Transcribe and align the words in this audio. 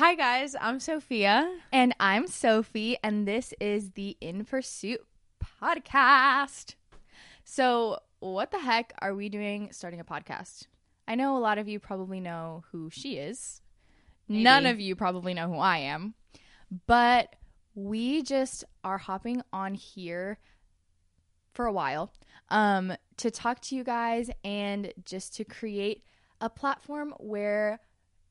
Hi, 0.00 0.14
guys. 0.14 0.56
I'm 0.58 0.80
Sofia. 0.80 1.58
And 1.70 1.94
I'm 2.00 2.26
Sophie, 2.26 2.96
and 3.04 3.28
this 3.28 3.52
is 3.60 3.90
the 3.90 4.16
In 4.18 4.46
Pursuit 4.46 5.04
podcast. 5.62 6.74
So, 7.44 7.98
what 8.18 8.50
the 8.50 8.60
heck 8.60 8.94
are 9.02 9.14
we 9.14 9.28
doing 9.28 9.68
starting 9.72 10.00
a 10.00 10.04
podcast? 10.04 10.68
I 11.06 11.16
know 11.16 11.36
a 11.36 11.38
lot 11.38 11.58
of 11.58 11.68
you 11.68 11.78
probably 11.78 12.18
know 12.18 12.64
who 12.72 12.88
she 12.88 13.18
is. 13.18 13.60
Maybe. 14.26 14.42
None 14.42 14.64
of 14.64 14.80
you 14.80 14.96
probably 14.96 15.34
know 15.34 15.48
who 15.48 15.58
I 15.58 15.76
am. 15.76 16.14
But 16.86 17.36
we 17.74 18.22
just 18.22 18.64
are 18.82 18.96
hopping 18.96 19.42
on 19.52 19.74
here 19.74 20.38
for 21.52 21.66
a 21.66 21.72
while 21.72 22.10
um, 22.48 22.94
to 23.18 23.30
talk 23.30 23.60
to 23.64 23.76
you 23.76 23.84
guys 23.84 24.30
and 24.44 24.94
just 25.04 25.36
to 25.36 25.44
create 25.44 26.04
a 26.40 26.48
platform 26.48 27.12
where 27.18 27.80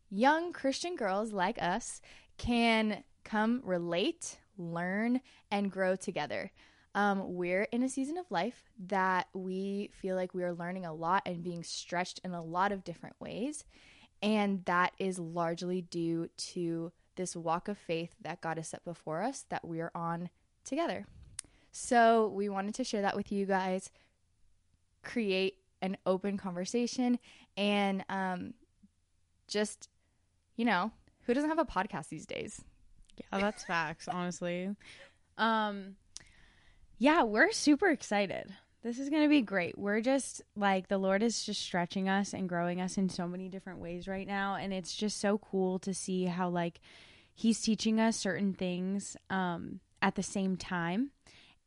young 0.09 0.53
Christian 0.53 0.95
girls 0.95 1.31
like 1.31 1.61
us 1.61 2.01
can 2.37 3.03
come 3.23 3.61
relate, 3.63 4.37
learn, 4.57 5.21
and 5.51 5.71
grow 5.71 5.95
together. 5.95 6.51
Um, 6.95 7.35
we're 7.35 7.63
in 7.71 7.83
a 7.83 7.89
season 7.89 8.17
of 8.17 8.31
life 8.31 8.63
that 8.87 9.27
we 9.33 9.91
feel 9.93 10.15
like 10.15 10.33
we 10.33 10.43
are 10.43 10.53
learning 10.53 10.85
a 10.85 10.93
lot 10.93 11.23
and 11.25 11.43
being 11.43 11.63
stretched 11.63 12.19
in 12.23 12.33
a 12.33 12.43
lot 12.43 12.71
of 12.71 12.83
different 12.83 13.15
ways. 13.19 13.63
And 14.21 14.65
that 14.65 14.93
is 14.97 15.19
largely 15.19 15.81
due 15.81 16.29
to 16.37 16.91
this 17.15 17.35
walk 17.35 17.67
of 17.67 17.77
faith 17.77 18.15
that 18.21 18.41
God 18.41 18.57
has 18.57 18.69
set 18.69 18.83
before 18.83 19.21
us 19.21 19.45
that 19.49 19.67
we 19.67 19.81
are 19.81 19.91
on 19.93 20.29
together. 20.65 21.05
So 21.71 22.29
we 22.29 22.49
wanted 22.49 22.73
to 22.75 22.83
share 22.83 23.01
that 23.03 23.15
with 23.15 23.31
you 23.31 23.45
guys, 23.45 23.91
create 25.03 25.57
an 25.81 25.95
open 26.05 26.37
conversation, 26.37 27.19
and 27.55 28.03
um, 28.09 28.53
just, 29.47 29.89
you 30.59 30.65
know, 30.65 30.91
who 31.25 31.33
doesn't 31.33 31.49
have 31.49 31.57
a 31.57 31.63
podcast 31.63 32.09
these 32.09 32.25
days? 32.25 32.61
Yeah, 33.15 33.39
that's 33.39 33.63
facts, 33.63 34.09
honestly. 34.09 34.75
Um 35.37 35.95
yeah, 36.97 37.23
we're 37.23 37.53
super 37.53 37.87
excited. 37.87 38.53
This 38.83 38.99
is 38.99 39.09
going 39.09 39.23
to 39.23 39.29
be 39.29 39.41
great. 39.41 39.77
We're 39.77 40.01
just 40.01 40.41
like 40.57 40.89
the 40.89 40.97
Lord 40.97 41.23
is 41.23 41.45
just 41.45 41.61
stretching 41.61 42.09
us 42.09 42.33
and 42.33 42.49
growing 42.49 42.81
us 42.81 42.97
in 42.97 43.07
so 43.07 43.25
many 43.25 43.47
different 43.47 43.79
ways 43.79 44.05
right 44.05 44.27
now 44.27 44.55
and 44.55 44.73
it's 44.73 44.93
just 44.93 45.21
so 45.21 45.37
cool 45.37 45.79
to 45.79 45.93
see 45.93 46.25
how 46.25 46.49
like 46.49 46.81
he's 47.33 47.61
teaching 47.61 48.01
us 48.01 48.17
certain 48.17 48.53
things 48.53 49.15
um 49.29 49.79
at 50.01 50.15
the 50.15 50.23
same 50.23 50.57
time. 50.57 51.11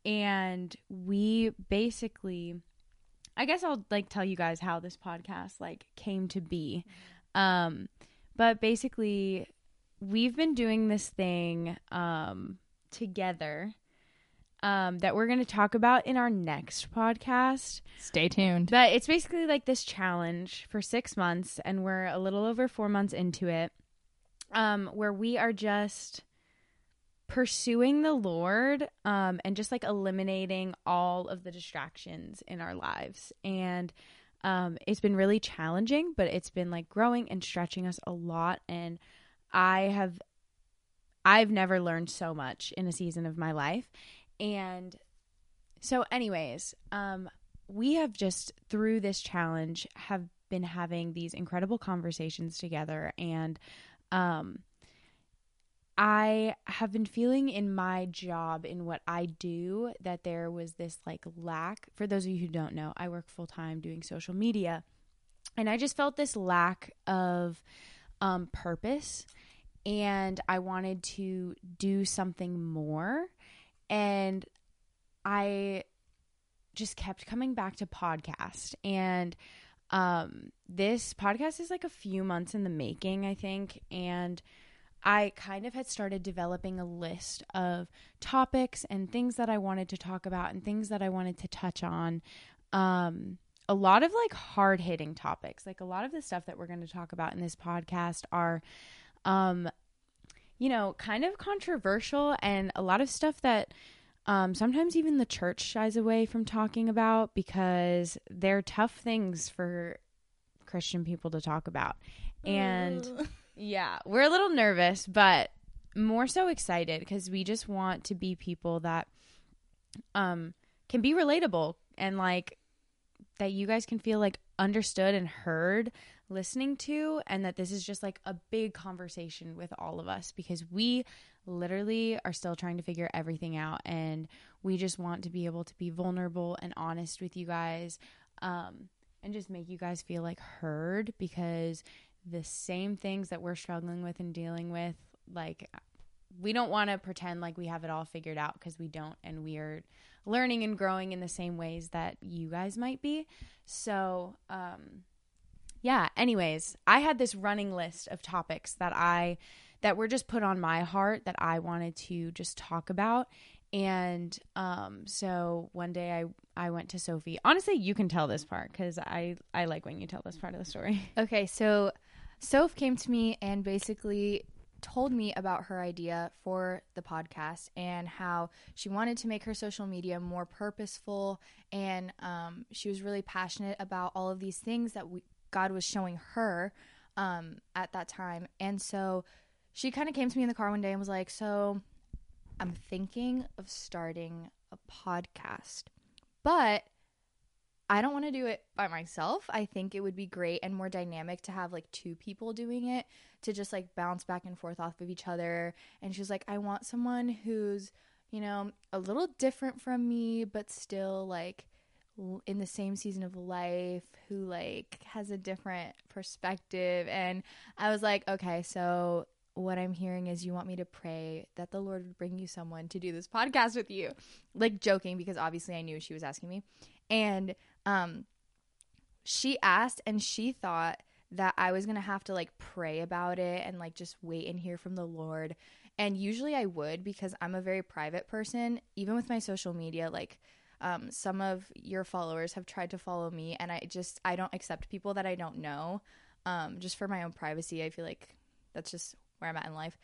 And 0.05 0.75
we 0.87 1.49
basically 1.67 2.61
I 3.35 3.45
guess 3.45 3.63
I'll 3.63 3.83
like 3.89 4.09
tell 4.09 4.23
you 4.23 4.35
guys 4.35 4.59
how 4.59 4.79
this 4.79 4.97
podcast 4.97 5.59
like 5.59 5.85
came 5.95 6.27
to 6.27 6.41
be. 6.41 6.85
Um 7.33 7.87
but 8.35 8.61
basically 8.61 9.47
we've 9.99 10.35
been 10.35 10.53
doing 10.53 10.87
this 10.87 11.09
thing 11.09 11.77
um 11.91 12.57
together 12.91 13.73
um, 14.63 14.99
that 14.99 15.13
we're 15.13 15.27
going 15.27 15.39
to 15.39 15.45
talk 15.45 15.75
about 15.75 16.07
in 16.07 16.15
our 16.15 16.29
next 16.29 16.89
podcast. 16.89 17.81
Stay 17.99 18.29
tuned. 18.29 18.71
But 18.71 18.93
it's 18.93 19.07
basically 19.07 19.45
like 19.45 19.65
this 19.65 19.83
challenge 19.83 20.65
for 20.69 20.81
six 20.81 21.17
months, 21.17 21.59
and 21.65 21.83
we're 21.83 22.05
a 22.05 22.17
little 22.17 22.45
over 22.45 22.69
four 22.69 22.87
months 22.87 23.13
into 23.13 23.49
it, 23.49 23.73
um, 24.53 24.89
where 24.93 25.11
we 25.11 25.37
are 25.37 25.51
just 25.51 26.21
pursuing 27.27 28.03
the 28.03 28.13
Lord 28.13 28.87
um, 29.03 29.41
and 29.43 29.57
just 29.57 29.71
like 29.71 29.83
eliminating 29.83 30.75
all 30.85 31.27
of 31.27 31.43
the 31.43 31.51
distractions 31.51 32.41
in 32.47 32.61
our 32.61 32.73
lives. 32.73 33.33
And 33.43 33.91
um, 34.43 34.77
it's 34.85 34.99
been 34.99 35.15
really 35.15 35.39
challenging, 35.39 36.13
but 36.15 36.27
it's 36.27 36.49
been 36.49 36.69
like 36.69 36.89
growing 36.89 37.29
and 37.31 37.43
stretching 37.43 37.87
us 37.87 37.99
a 38.05 38.11
lot. 38.11 38.59
And 38.67 38.99
I 39.51 39.81
have, 39.83 40.19
I've 41.23 41.51
never 41.51 41.79
learned 41.79 42.09
so 42.09 42.33
much 42.33 42.73
in 42.75 42.87
a 42.87 42.91
season 42.91 43.25
of 43.25 43.37
my 43.37 43.53
life. 43.53 43.89
And 44.39 44.95
so, 45.79 46.03
anyways, 46.11 46.75
um, 46.91 47.29
we 47.67 47.95
have 47.95 48.13
just 48.13 48.51
through 48.69 48.99
this 48.99 49.21
challenge 49.21 49.87
have 49.95 50.23
been 50.49 50.63
having 50.63 51.13
these 51.13 51.33
incredible 51.33 51.77
conversations 51.77 52.57
together, 52.57 53.13
and 53.17 53.59
um, 54.11 54.59
I 55.97 56.55
have 56.65 56.91
been 56.91 57.05
feeling 57.05 57.49
in 57.49 57.73
my 57.73 58.07
job 58.09 58.65
in 58.65 58.85
what 58.85 59.01
I 59.07 59.25
do 59.25 59.93
that 60.01 60.23
there 60.23 60.49
was 60.49 60.73
this 60.73 60.99
like 61.05 61.25
lack. 61.37 61.87
For 61.93 62.07
those 62.07 62.25
of 62.25 62.31
you 62.31 62.39
who 62.39 62.47
don't 62.47 62.73
know, 62.73 62.93
I 62.97 63.09
work 63.09 63.27
full 63.27 63.47
time 63.47 63.79
doing 63.79 64.01
social 64.01 64.33
media, 64.33 64.83
and 65.55 65.69
I 65.69 65.77
just 65.77 65.95
felt 65.95 66.15
this 66.15 66.35
lack 66.35 66.91
of 67.05 67.61
um, 68.21 68.49
purpose, 68.51 69.27
and 69.85 70.39
I 70.47 70.59
wanted 70.59 71.03
to 71.03 71.55
do 71.77 72.05
something 72.05 72.61
more 72.61 73.25
and 73.89 74.45
I 75.25 75.83
just 76.73 76.95
kept 76.95 77.25
coming 77.25 77.53
back 77.53 77.75
to 77.77 77.85
podcast 77.85 78.75
and 78.83 79.35
um 79.91 80.51
this 80.67 81.13
podcast 81.13 81.59
is 81.59 81.69
like 81.69 81.83
a 81.83 81.89
few 81.89 82.23
months 82.23 82.55
in 82.55 82.63
the 82.63 82.69
making 82.69 83.25
I 83.25 83.35
think 83.35 83.81
and 83.91 84.41
I 85.03 85.33
kind 85.35 85.65
of 85.65 85.73
had 85.73 85.87
started 85.87 86.23
developing 86.23 86.79
a 86.79 86.85
list 86.85 87.43
of 87.53 87.87
topics 88.19 88.85
and 88.89 89.11
things 89.11 89.35
that 89.35 89.49
I 89.49 89.57
wanted 89.57 89.89
to 89.89 89.97
talk 89.97 90.25
about 90.25 90.53
and 90.53 90.63
things 90.63 90.89
that 90.89 91.01
I 91.01 91.09
wanted 91.09 91.37
to 91.39 91.47
touch 91.47 91.83
on. 91.83 92.21
Um 92.71 93.37
a 93.69 93.73
lot 93.73 94.03
of 94.03 94.11
like 94.13 94.33
hard 94.33 94.81
hitting 94.81 95.15
topics. 95.15 95.65
Like 95.65 95.79
a 95.79 95.85
lot 95.85 96.03
of 96.03 96.11
the 96.11 96.21
stuff 96.21 96.45
that 96.47 96.57
we're 96.57 96.67
going 96.67 96.85
to 96.85 96.91
talk 96.91 97.13
about 97.13 97.33
in 97.33 97.39
this 97.39 97.55
podcast 97.55 98.23
are 98.31 98.61
um 99.25 99.69
you 100.59 100.69
know, 100.69 100.95
kind 100.97 101.25
of 101.25 101.37
controversial 101.37 102.35
and 102.41 102.71
a 102.75 102.81
lot 102.81 103.01
of 103.01 103.09
stuff 103.09 103.41
that 103.41 103.73
um, 104.25 104.55
sometimes 104.55 104.95
even 104.95 105.17
the 105.17 105.25
church 105.25 105.61
shies 105.61 105.97
away 105.97 106.25
from 106.25 106.45
talking 106.45 106.87
about 106.87 107.33
because 107.33 108.17
they're 108.29 108.61
tough 108.61 108.95
things 108.95 109.49
for 109.49 109.97
Christian 110.65 111.03
people 111.03 111.29
to 111.31 111.41
talk 111.41 111.67
about. 111.67 111.97
And 112.45 113.05
yeah, 113.55 113.99
we're 114.05 114.21
a 114.21 114.29
little 114.29 114.49
nervous, 114.49 115.05
but 115.07 115.51
more 115.95 116.27
so 116.27 116.47
excited 116.47 116.99
because 116.99 117.29
we 117.29 117.43
just 117.43 117.67
want 117.67 118.03
to 118.05 118.15
be 118.15 118.33
people 118.35 118.79
that 118.79 119.07
um 120.15 120.55
can 120.89 121.01
be 121.01 121.13
relatable 121.13 121.75
and 121.99 122.17
like 122.17 122.57
that 123.37 123.51
you 123.51 123.67
guys 123.67 123.85
can 123.85 123.99
feel 123.99 124.19
like 124.19 124.39
understood 124.57 125.13
and 125.13 125.27
heard 125.27 125.91
listening 126.29 126.75
to 126.75 127.21
and 127.27 127.45
that 127.45 127.55
this 127.55 127.71
is 127.71 127.83
just 127.83 128.01
like 128.01 128.19
a 128.25 128.35
big 128.49 128.73
conversation 128.73 129.55
with 129.55 129.71
all 129.77 129.99
of 129.99 130.07
us 130.07 130.31
because 130.31 130.63
we 130.71 131.03
literally 131.45 132.17
are 132.25 132.33
still 132.33 132.55
trying 132.55 132.77
to 132.77 132.83
figure 132.83 133.09
everything 133.13 133.55
out 133.55 133.81
and 133.85 134.27
we 134.63 134.77
just 134.77 134.97
want 134.97 135.23
to 135.23 135.29
be 135.29 135.45
able 135.45 135.63
to 135.63 135.75
be 135.75 135.89
vulnerable 135.89 136.57
and 136.61 136.73
honest 136.77 137.21
with 137.21 137.35
you 137.35 137.45
guys 137.45 137.99
um, 138.41 138.89
and 139.21 139.33
just 139.33 139.49
make 139.49 139.69
you 139.69 139.77
guys 139.77 140.01
feel 140.01 140.23
like 140.23 140.39
heard 140.39 141.13
because 141.17 141.83
the 142.29 142.43
same 142.43 142.95
things 142.95 143.29
that 143.29 143.41
we're 143.41 143.55
struggling 143.55 144.03
with 144.03 144.19
and 144.19 144.33
dealing 144.33 144.71
with 144.71 144.95
like 145.33 145.69
we 146.41 146.53
don't 146.53 146.69
want 146.69 146.89
to 146.89 146.97
pretend 146.97 147.41
like 147.41 147.57
we 147.57 147.67
have 147.67 147.83
it 147.83 147.89
all 147.89 148.05
figured 148.05 148.37
out 148.37 148.53
because 148.53 148.79
we 148.79 148.87
don't 148.87 149.15
and 149.23 149.43
we 149.43 149.57
are 149.57 149.83
learning 150.25 150.63
and 150.63 150.77
growing 150.77 151.11
in 151.11 151.19
the 151.19 151.27
same 151.27 151.57
ways 151.57 151.89
that 151.89 152.17
you 152.21 152.49
guys 152.49 152.77
might 152.77 153.01
be 153.01 153.27
so 153.65 154.37
um 154.49 155.03
yeah, 155.83 156.07
anyways, 156.15 156.77
I 156.87 156.99
had 156.99 157.17
this 157.17 157.35
running 157.35 157.75
list 157.75 158.07
of 158.07 158.21
topics 158.21 158.73
that 158.75 158.95
I 158.95 159.37
that 159.81 159.97
were 159.97 160.07
just 160.07 160.27
put 160.27 160.41
on 160.41 160.59
my 160.59 160.79
heart 160.79 161.25
that 161.25 161.35
I 161.37 161.59
wanted 161.59 161.97
to 161.97 162.31
just 162.31 162.57
talk 162.57 162.89
about. 162.89 163.27
And 163.73 164.37
um 164.55 165.05
so 165.05 165.69
one 165.73 165.91
day 165.91 166.11
I 166.11 166.25
I 166.55 166.69
went 166.69 166.87
to 166.89 166.99
Sophie. 166.99 167.37
Honestly, 167.43 167.73
you 167.73 167.93
can 167.93 168.07
tell 168.07 168.27
this 168.27 168.45
part 168.45 168.73
cuz 168.73 168.97
I 168.97 169.35
I 169.53 169.65
like 169.65 169.85
when 169.85 169.99
you 169.99 170.07
tell 170.07 170.21
this 170.23 170.37
part 170.37 170.53
of 170.53 170.59
the 170.59 170.65
story. 170.65 171.01
Okay, 171.17 171.45
so 171.45 171.91
Soph 172.43 172.75
came 172.75 172.97
to 172.97 173.09
me 173.09 173.37
and 173.41 173.63
basically 173.63 174.43
told 174.81 175.13
me 175.13 175.33
about 175.35 175.63
her 175.65 175.81
idea 175.81 176.29
for 176.43 176.81
the 176.93 177.01
podcast 177.01 177.69
and 177.77 178.05
how 178.05 178.49
she 178.75 178.89
wanted 178.89 179.17
to 179.17 179.27
make 179.27 179.45
her 179.45 179.53
social 179.53 179.87
media 179.87 180.19
more 180.19 180.45
purposeful 180.45 181.39
and 181.71 182.11
um, 182.19 182.65
she 182.71 182.89
was 182.89 183.01
really 183.01 183.21
passionate 183.21 183.77
about 183.79 184.11
all 184.13 184.29
of 184.29 184.41
these 184.41 184.57
things 184.57 184.91
that 184.91 185.09
we, 185.09 185.23
God 185.51 185.71
was 185.71 185.85
showing 185.85 186.19
her 186.33 186.73
um, 187.15 187.59
at 187.75 187.93
that 187.93 188.09
time. 188.09 188.47
And 188.59 188.81
so 188.81 189.23
she 189.71 189.89
kind 189.89 190.09
of 190.09 190.15
came 190.15 190.29
to 190.29 190.37
me 190.37 190.43
in 190.43 190.49
the 190.49 190.55
car 190.55 190.69
one 190.69 190.81
day 190.81 190.91
and 190.91 190.99
was 190.99 191.07
like, 191.07 191.29
So 191.29 191.79
I'm 192.59 192.73
thinking 192.89 193.45
of 193.57 193.69
starting 193.69 194.49
a 194.71 194.77
podcast, 194.91 195.83
but 196.43 196.83
I 197.93 198.01
don't 198.01 198.11
want 198.11 198.25
to 198.25 198.31
do 198.31 198.47
it 198.47 198.63
by 198.75 198.87
myself. 198.87 199.45
I 199.51 199.65
think 199.65 199.93
it 199.93 199.99
would 199.99 200.15
be 200.15 200.25
great 200.25 200.61
and 200.63 200.73
more 200.73 200.89
dynamic 200.89 201.41
to 201.41 201.51
have 201.51 201.71
like 201.71 201.91
two 201.91 202.15
people 202.15 202.51
doing 202.51 202.87
it 202.87 203.05
to 203.43 203.53
just 203.53 203.71
like 203.71 203.93
bounce 203.93 204.23
back 204.23 204.45
and 204.45 204.57
forth 204.57 204.79
off 204.79 204.99
of 204.99 205.11
each 205.11 205.27
other. 205.27 205.75
And 206.01 206.15
she 206.15 206.19
was 206.19 206.31
like, 206.31 206.43
I 206.47 206.57
want 206.57 206.87
someone 206.87 207.29
who's, 207.29 207.91
you 208.31 208.41
know, 208.41 208.71
a 208.91 208.97
little 208.97 209.27
different 209.37 209.79
from 209.79 210.09
me, 210.09 210.43
but 210.43 210.71
still 210.71 211.27
like 211.27 211.65
in 212.47 212.57
the 212.57 212.65
same 212.65 212.95
season 212.95 213.21
of 213.21 213.35
life 213.35 214.07
who 214.27 214.43
like 214.45 214.97
has 215.05 215.29
a 215.29 215.37
different 215.37 215.93
perspective 216.09 217.07
and 217.07 217.41
I 217.75 217.89
was 217.89 218.03
like 218.03 218.23
okay 218.27 218.61
so 218.61 219.25
what 219.55 219.77
I'm 219.77 219.93
hearing 219.93 220.27
is 220.27 220.45
you 220.45 220.53
want 220.53 220.67
me 220.67 220.75
to 220.77 220.85
pray 220.85 221.47
that 221.55 221.71
the 221.71 221.79
Lord 221.79 222.05
would 222.05 222.17
bring 222.17 222.37
you 222.37 222.47
someone 222.47 222.87
to 222.89 222.99
do 222.99 223.11
this 223.11 223.27
podcast 223.27 223.75
with 223.75 223.91
you. 223.91 224.11
Like 224.55 224.79
joking 224.79 225.17
because 225.17 225.37
obviously 225.37 225.75
I 225.75 225.81
knew 225.81 225.99
she 225.99 226.13
was 226.13 226.23
asking 226.23 226.49
me. 226.49 226.63
And 227.09 227.53
um 227.85 228.25
she 229.23 229.57
asked 229.61 230.01
and 230.05 230.21
she 230.21 230.51
thought 230.51 231.01
that 231.31 231.53
I 231.57 231.71
was 231.71 231.85
going 231.85 231.95
to 231.95 232.01
have 232.01 232.23
to 232.25 232.33
like 232.33 232.55
pray 232.57 232.99
about 232.99 233.39
it 233.39 233.63
and 233.65 233.79
like 233.79 233.95
just 233.95 234.17
wait 234.21 234.47
and 234.47 234.59
hear 234.59 234.77
from 234.77 234.95
the 234.95 235.05
Lord. 235.05 235.55
And 235.97 236.17
usually 236.17 236.55
I 236.55 236.65
would 236.65 237.03
because 237.03 237.33
I'm 237.41 237.55
a 237.55 237.61
very 237.61 237.81
private 237.81 238.27
person, 238.27 238.81
even 238.95 239.15
with 239.15 239.29
my 239.29 239.39
social 239.39 239.73
media 239.73 240.09
like 240.09 240.39
um, 240.81 241.09
some 241.11 241.39
of 241.41 241.71
your 241.75 242.03
followers 242.03 242.53
have 242.53 242.65
tried 242.65 242.91
to 242.91 242.97
follow 242.97 243.31
me 243.31 243.55
and 243.59 243.71
I 243.71 243.87
just 243.89 244.19
I 244.25 244.35
don't 244.35 244.53
accept 244.53 244.89
people 244.89 245.13
that 245.13 245.25
I 245.25 245.35
don't 245.35 245.57
know 245.57 246.01
um, 246.45 246.79
just 246.79 246.97
for 246.97 247.07
my 247.07 247.23
own 247.23 247.31
privacy. 247.31 247.83
I 247.83 247.89
feel 247.89 248.05
like 248.05 248.35
that's 248.73 248.91
just 248.91 249.15
where 249.39 249.49
I'm 249.49 249.57
at 249.57 249.65
in 249.65 249.73
life. 249.73 249.97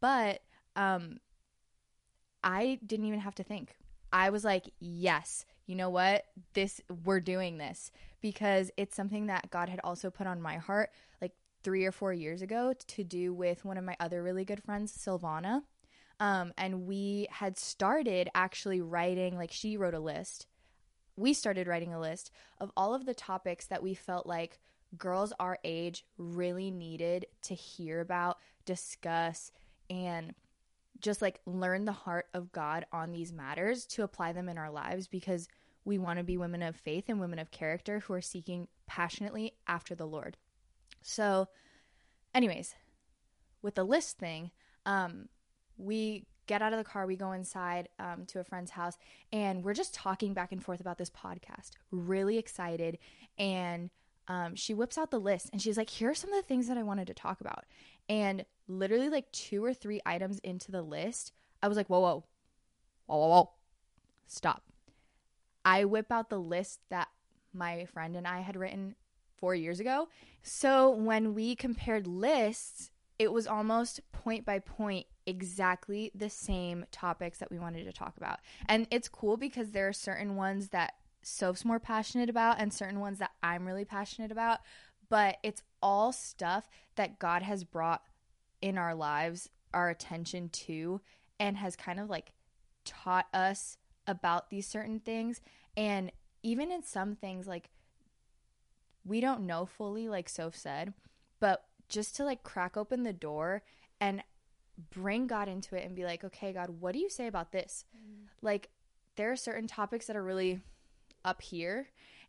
But 0.00 0.40
um, 0.76 1.18
I 2.42 2.78
didn't 2.84 3.06
even 3.06 3.20
have 3.20 3.34
to 3.36 3.42
think. 3.42 3.76
I 4.12 4.30
was 4.30 4.44
like, 4.44 4.70
yes, 4.80 5.44
you 5.66 5.74
know 5.74 5.90
what? 5.90 6.24
This, 6.52 6.80
we're 7.04 7.20
doing 7.20 7.58
this 7.58 7.90
because 8.20 8.70
it's 8.76 8.96
something 8.96 9.26
that 9.26 9.50
God 9.50 9.68
had 9.68 9.80
also 9.82 10.10
put 10.10 10.26
on 10.26 10.40
my 10.42 10.56
heart 10.56 10.90
like 11.22 11.32
three 11.62 11.84
or 11.84 11.92
four 11.92 12.12
years 12.12 12.42
ago 12.42 12.74
to 12.88 13.04
do 13.04 13.32
with 13.32 13.64
one 13.64 13.78
of 13.78 13.84
my 13.84 13.96
other 13.98 14.22
really 14.22 14.44
good 14.44 14.62
friends, 14.62 14.96
Silvana. 14.96 15.62
Um, 16.20 16.52
and 16.56 16.86
we 16.86 17.26
had 17.30 17.58
started 17.58 18.28
actually 18.34 18.80
writing, 18.80 19.36
like, 19.36 19.50
she 19.50 19.76
wrote 19.76 19.94
a 19.94 20.00
list. 20.00 20.46
We 21.16 21.32
started 21.32 21.66
writing 21.66 21.92
a 21.92 22.00
list 22.00 22.30
of 22.60 22.70
all 22.76 22.94
of 22.94 23.06
the 23.06 23.14
topics 23.14 23.66
that 23.66 23.82
we 23.82 23.94
felt 23.94 24.26
like 24.26 24.60
girls 24.96 25.32
our 25.40 25.58
age 25.64 26.04
really 26.18 26.70
needed 26.70 27.26
to 27.42 27.54
hear 27.54 28.00
about, 28.00 28.38
discuss, 28.64 29.50
and 29.90 30.34
just 31.00 31.22
like 31.22 31.40
learn 31.46 31.84
the 31.84 31.92
heart 31.92 32.26
of 32.34 32.52
God 32.52 32.86
on 32.92 33.12
these 33.12 33.32
matters 33.32 33.86
to 33.86 34.02
apply 34.02 34.32
them 34.32 34.48
in 34.48 34.58
our 34.58 34.70
lives 34.70 35.06
because 35.06 35.48
we 35.84 35.98
want 35.98 36.18
to 36.18 36.24
be 36.24 36.36
women 36.36 36.62
of 36.62 36.76
faith 36.76 37.04
and 37.08 37.20
women 37.20 37.38
of 37.38 37.50
character 37.50 38.00
who 38.00 38.14
are 38.14 38.20
seeking 38.20 38.68
passionately 38.86 39.52
after 39.66 39.94
the 39.94 40.06
Lord. 40.06 40.36
So, 41.02 41.48
anyways, 42.34 42.74
with 43.60 43.74
the 43.74 43.84
list 43.84 44.18
thing, 44.18 44.50
um, 44.86 45.28
we 45.76 46.26
get 46.46 46.62
out 46.62 46.72
of 46.72 46.78
the 46.78 46.84
car, 46.84 47.06
we 47.06 47.16
go 47.16 47.32
inside 47.32 47.88
um, 47.98 48.24
to 48.26 48.40
a 48.40 48.44
friend's 48.44 48.70
house, 48.70 48.96
and 49.32 49.64
we're 49.64 49.74
just 49.74 49.94
talking 49.94 50.34
back 50.34 50.52
and 50.52 50.62
forth 50.62 50.80
about 50.80 50.98
this 50.98 51.10
podcast. 51.10 51.70
Really 51.90 52.38
excited. 52.38 52.98
And 53.38 53.90
um, 54.28 54.54
she 54.54 54.74
whips 54.74 54.98
out 54.98 55.10
the 55.10 55.18
list 55.18 55.50
and 55.52 55.60
she's 55.60 55.76
like, 55.76 55.90
Here 55.90 56.10
are 56.10 56.14
some 56.14 56.32
of 56.32 56.36
the 56.36 56.46
things 56.46 56.68
that 56.68 56.78
I 56.78 56.82
wanted 56.82 57.06
to 57.08 57.14
talk 57.14 57.40
about. 57.40 57.64
And 58.08 58.44
literally, 58.68 59.08
like 59.08 59.30
two 59.32 59.64
or 59.64 59.74
three 59.74 60.00
items 60.06 60.38
into 60.40 60.72
the 60.72 60.82
list, 60.82 61.32
I 61.62 61.68
was 61.68 61.76
like, 61.76 61.88
Whoa, 61.88 62.00
whoa, 62.00 62.24
whoa, 63.06 63.16
whoa, 63.16 63.28
whoa, 63.28 63.50
stop. 64.26 64.62
I 65.64 65.84
whip 65.84 66.12
out 66.12 66.28
the 66.28 66.38
list 66.38 66.80
that 66.90 67.08
my 67.52 67.86
friend 67.86 68.16
and 68.16 68.26
I 68.26 68.40
had 68.40 68.56
written 68.56 68.96
four 69.36 69.54
years 69.54 69.80
ago. 69.80 70.08
So 70.42 70.90
when 70.90 71.34
we 71.34 71.54
compared 71.54 72.06
lists, 72.06 72.90
it 73.18 73.32
was 73.32 73.46
almost 73.46 74.00
point 74.12 74.44
by 74.44 74.58
point 74.58 75.06
exactly 75.26 76.10
the 76.14 76.28
same 76.28 76.84
topics 76.90 77.38
that 77.38 77.50
we 77.50 77.58
wanted 77.58 77.84
to 77.84 77.92
talk 77.92 78.16
about. 78.16 78.40
And 78.68 78.86
it's 78.90 79.08
cool 79.08 79.36
because 79.36 79.70
there 79.70 79.88
are 79.88 79.92
certain 79.92 80.36
ones 80.36 80.68
that 80.68 80.94
Soph's 81.24 81.64
more 81.64 81.80
passionate 81.80 82.30
about 82.30 82.60
and 82.60 82.72
certain 82.72 83.00
ones 83.00 83.18
that 83.18 83.32
I'm 83.42 83.66
really 83.66 83.84
passionate 83.84 84.30
about. 84.30 84.60
But 85.08 85.38
it's 85.42 85.62
all 85.82 86.12
stuff 86.12 86.68
that 86.96 87.18
God 87.18 87.42
has 87.42 87.64
brought 87.64 88.02
in 88.60 88.78
our 88.78 88.94
lives, 88.94 89.50
our 89.72 89.90
attention 89.90 90.48
to, 90.50 91.00
and 91.38 91.56
has 91.56 91.76
kind 91.76 92.00
of 92.00 92.08
like 92.08 92.32
taught 92.84 93.26
us 93.34 93.76
about 94.06 94.50
these 94.50 94.66
certain 94.66 95.00
things. 95.00 95.40
And 95.76 96.10
even 96.42 96.70
in 96.70 96.82
some 96.82 97.16
things, 97.16 97.46
like 97.46 97.70
we 99.04 99.20
don't 99.20 99.46
know 99.46 99.66
fully, 99.66 100.08
like 100.08 100.28
Soph 100.28 100.56
said, 100.56 100.94
but 101.40 101.64
just 101.88 102.16
to 102.16 102.24
like 102.24 102.42
crack 102.42 102.76
open 102.76 103.02
the 103.02 103.12
door 103.12 103.62
and 104.00 104.22
bring 104.90 105.26
God 105.26 105.48
into 105.48 105.76
it 105.76 105.84
and 105.84 105.94
be 105.94 106.04
like, 106.04 106.24
okay, 106.24 106.52
God, 106.52 106.70
what 106.80 106.92
do 106.92 106.98
you 106.98 107.10
say 107.10 107.26
about 107.26 107.52
this? 107.52 107.84
Mm. 107.96 108.26
Like, 108.42 108.70
there 109.16 109.30
are 109.30 109.36
certain 109.36 109.68
topics 109.68 110.06
that 110.06 110.16
are 110.16 110.24
really 110.24 110.60
up 111.24 111.42
here 111.42 111.88